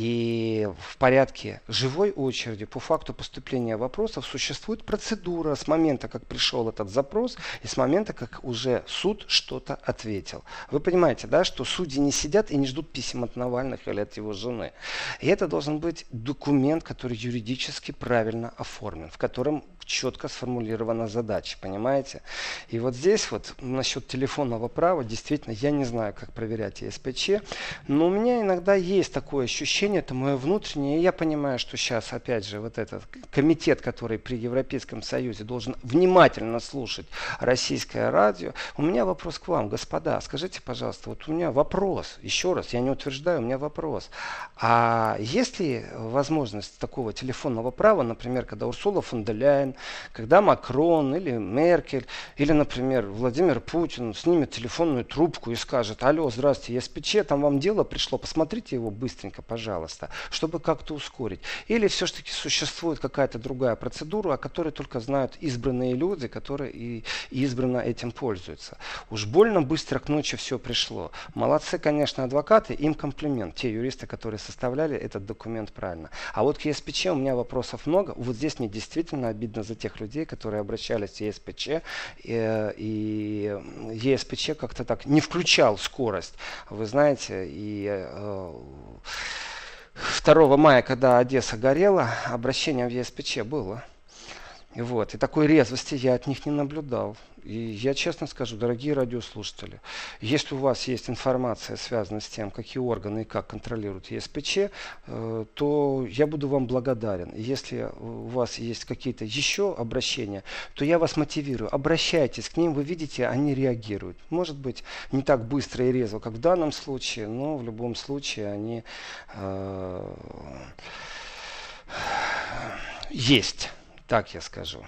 [0.00, 6.66] И в порядке живой очереди по факту поступления вопросов существует процедура с момента, как пришел
[6.70, 10.42] этот запрос, и с момента, как уже суд что-то ответил.
[10.70, 14.16] Вы понимаете, да, что судьи не сидят и не ждут писем от Навальных или от
[14.16, 14.72] его жены.
[15.20, 22.22] И это должен быть документ, который юридически правильно оформлен, в котором четко сформулирована задача, понимаете?
[22.68, 27.42] И вот здесь вот насчет телефонного права, действительно, я не знаю, как проверять ЕСПЧ,
[27.88, 32.12] но у меня иногда есть такое ощущение, это мое внутреннее, и я понимаю, что сейчас,
[32.12, 37.06] опять же, вот этот комитет, который при Европейском Союзе должен внимательно слушать
[37.40, 42.52] российское радио, у меня вопрос к вам, господа, скажите, пожалуйста, вот у меня вопрос, еще
[42.52, 44.08] раз, я не утверждаю, у меня вопрос,
[44.56, 49.74] а есть ли возможность такого телефонного права, например, когда Урсула фон де Ляйен
[50.12, 52.06] когда Макрон или Меркель,
[52.36, 57.84] или, например, Владимир Путин снимет телефонную трубку и скажет, алло, здравствуйте, СПЧ, там вам дело
[57.84, 61.40] пришло, посмотрите его быстренько, пожалуйста, чтобы как-то ускорить.
[61.68, 67.78] Или все-таки существует какая-то другая процедура, о которой только знают избранные люди, которые и избранно
[67.78, 68.76] этим пользуются.
[69.10, 71.10] Уж больно быстро к ночи все пришло.
[71.34, 73.54] Молодцы, конечно, адвокаты, им комплимент.
[73.54, 76.10] Те юристы, которые составляли этот документ правильно.
[76.34, 78.14] А вот к ЕСПЧ у меня вопросов много.
[78.16, 81.68] Вот здесь мне действительно обидно за тех людей, которые обращались в ЕСПЧ,
[82.22, 83.58] и, и
[83.92, 86.34] ЕСПЧ как-то так не включал скорость,
[86.68, 88.52] вы знаете, и э,
[90.24, 93.84] 2 мая, когда Одесса горела, обращение в ЕСПЧ было.
[94.74, 95.14] Вот.
[95.14, 97.16] И такой резвости я от них не наблюдал.
[97.44, 99.80] И я честно скажу, дорогие радиослушатели,
[100.20, 104.58] если у вас есть информация, связанная с тем, какие органы и как контролируют ЕСПЧ,
[105.06, 107.32] э, то я буду вам благодарен.
[107.34, 111.74] Если у вас есть какие-то еще обращения, то я вас мотивирую.
[111.74, 114.18] Обращайтесь к ним, вы видите, они реагируют.
[114.28, 118.52] Может быть, не так быстро и резво, как в данном случае, но в любом случае
[118.52, 118.84] они
[119.34, 120.14] э,
[123.10, 123.70] есть,
[124.06, 124.84] так я скажу.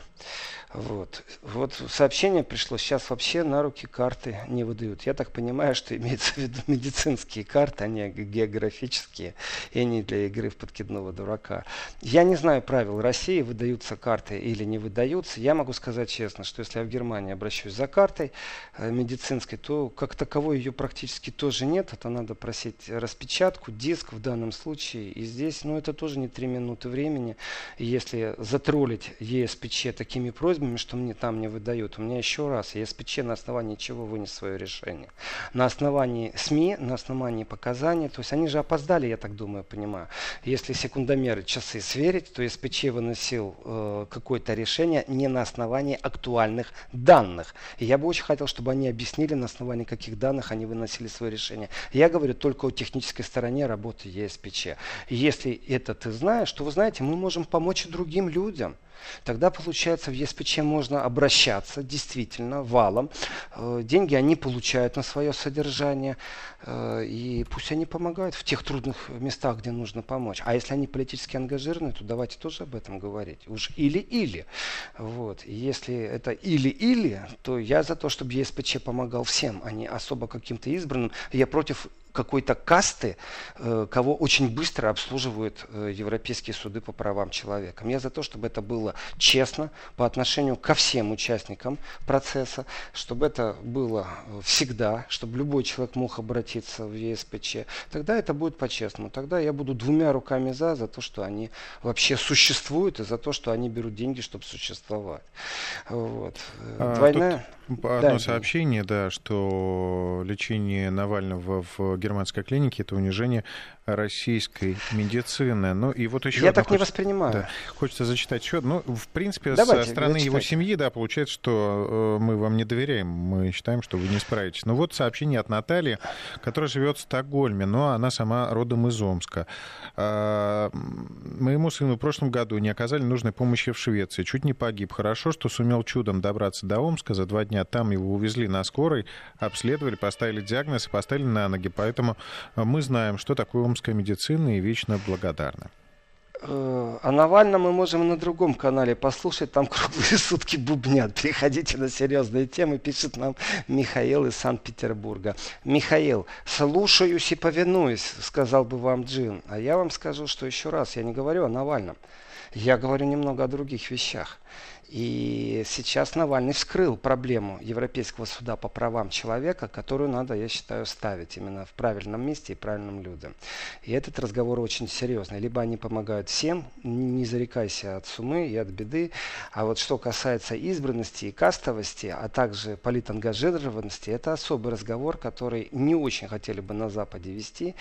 [0.74, 1.22] Вот.
[1.42, 5.02] вот сообщение пришло, сейчас вообще на руки карты не выдают.
[5.02, 9.34] Я так понимаю, что имеется в виду медицинские карты, а не географические,
[9.72, 11.64] и они для игры в подкидного дурака.
[12.00, 15.40] Я не знаю правил России, выдаются карты или не выдаются.
[15.40, 18.32] Я могу сказать честно, что если я в Германии обращусь за картой
[18.78, 21.92] э, медицинской, то как таковой ее практически тоже нет.
[21.92, 25.10] Это надо просить распечатку, диск в данном случае.
[25.10, 27.36] И здесь, ну это тоже не три минуты времени.
[27.76, 31.98] Если затроллить ЕСПЧ такими просьбами, просьбами, что мне там не выдают.
[31.98, 35.08] У меня еще раз, я СПЧ на основании чего вынес свое решение.
[35.54, 38.08] На основании СМИ, на основании показаний.
[38.08, 40.08] То есть они же опоздали, я так думаю, понимаю.
[40.44, 47.54] Если секундомеры часы сверить, то СПЧ выносил э, какое-то решение не на основании актуальных данных.
[47.80, 51.32] И я бы очень хотел, чтобы они объяснили, на основании каких данных они выносили свое
[51.32, 51.68] решение.
[51.92, 54.68] Я говорю только о технической стороне работы ЕСПЧ.
[55.08, 58.76] Если это ты знаешь, то вы знаете, мы можем помочь другим людям.
[59.24, 63.10] Тогда, получается, в ЕСПЧ можно обращаться действительно валом.
[63.54, 66.16] Э, деньги они получают на свое содержание.
[66.64, 70.42] Э, и пусть они помогают в тех трудных местах, где нужно помочь.
[70.44, 73.40] А если они политически ангажированы, то давайте тоже об этом говорить.
[73.46, 74.46] Уж или-или.
[74.98, 75.44] Вот.
[75.44, 80.70] Если это или-или, то я за то, чтобы ЕСПЧ помогал всем, а не особо каким-то
[80.70, 81.10] избранным.
[81.32, 83.16] Я против какой-то касты,
[83.56, 87.86] э, кого очень быстро обслуживают э, европейские суды по правам человека.
[87.88, 93.56] Я за то, чтобы это было честно по отношению ко всем участникам процесса, чтобы это
[93.62, 97.58] было э, всегда, чтобы любой человек мог обратиться в ЕСПЧ.
[97.90, 99.10] Тогда это будет по-честному.
[99.10, 101.50] Тогда я буду двумя руками за, за то, что они
[101.82, 105.22] вообще существуют и за то, что они берут деньги, чтобы существовать.
[105.88, 106.36] Вот.
[106.78, 107.46] А, Двойная...
[107.74, 108.18] Одно да.
[108.18, 113.44] сообщение, да, что лечение Навального в германской клинике это унижение
[113.86, 115.74] российской медицины.
[115.74, 117.32] Ну и вот еще Я так хочется, не воспринимаю.
[117.32, 118.60] Да, хочется зачитать еще.
[118.60, 122.64] Ну, в принципе, Давайте, со стороны его семьи, да, получается, что э, мы вам не
[122.64, 123.08] доверяем.
[123.08, 124.64] Мы считаем, что вы не справитесь.
[124.66, 125.98] Ну вот сообщение от Натальи,
[126.42, 129.48] которая живет в Стокгольме, но она сама родом из Омска.
[129.96, 134.22] Э, моему сыну в прошлом году не оказали нужной помощи в Швеции.
[134.22, 134.92] Чуть не погиб.
[134.92, 137.14] Хорошо, что сумел чудом добраться до Омска.
[137.14, 139.06] За два дня там его увезли на скорой,
[139.38, 141.68] обследовали, поставили диагноз и поставили на ноги.
[141.68, 142.16] Поэтому
[142.54, 145.70] мы знаем, что такое омская медицина и вечно благодарны.
[146.42, 151.14] э, о Навальном мы можем на другом канале послушать, там круглые сутки бубнят.
[151.14, 153.34] Приходите на серьезные темы, пишет нам
[153.68, 155.36] Михаил из Санкт-Петербурга.
[155.64, 159.42] Михаил, слушаюсь и повинуюсь, сказал бы вам Джин.
[159.48, 161.96] А я вам скажу, что еще раз, я не говорю о Навальном.
[162.54, 164.38] Я говорю немного о других вещах.
[164.92, 171.38] И сейчас Навальный вскрыл проблему Европейского суда по правам человека, которую надо, я считаю, ставить
[171.38, 173.34] именно в правильном месте и правильным людям.
[173.84, 175.40] И этот разговор очень серьезный.
[175.40, 179.12] Либо они помогают всем, не зарекайся от сумы и от беды.
[179.50, 185.94] А вот что касается избранности и кастовости, а также политангажированности, это особый разговор, который не
[185.94, 187.74] очень хотели бы на Западе вести.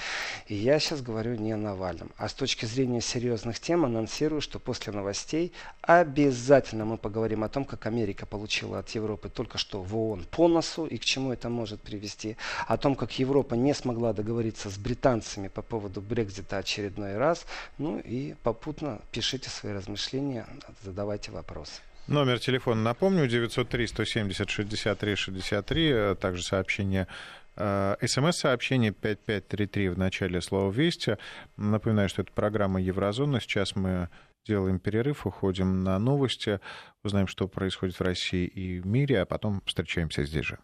[0.47, 2.11] И я сейчас говорю не о Навальном.
[2.15, 5.51] А с точки зрения серьезных тем анонсирую, что после новостей
[5.81, 10.47] обязательно мы поговорим о том, как Америка получила от Европы только что в ООН по
[10.47, 12.37] носу и к чему это может привести.
[12.67, 17.45] О том, как Европа не смогла договориться с британцами по поводу Брекзита очередной раз.
[17.77, 20.45] Ну и попутно пишите свои размышления,
[20.83, 21.81] задавайте вопросы.
[22.07, 27.07] Номер телефона, напомню, 903-170-63-63, также сообщение
[27.55, 31.17] э, СМС-сообщение 5533 в начале слова «Вести».
[31.57, 33.39] Напоминаю, что это программа «Еврозона».
[33.39, 34.09] Сейчас мы
[34.45, 36.59] делаем перерыв, уходим на новости,
[37.03, 40.59] узнаем, что происходит в России и в мире, а потом встречаемся здесь же.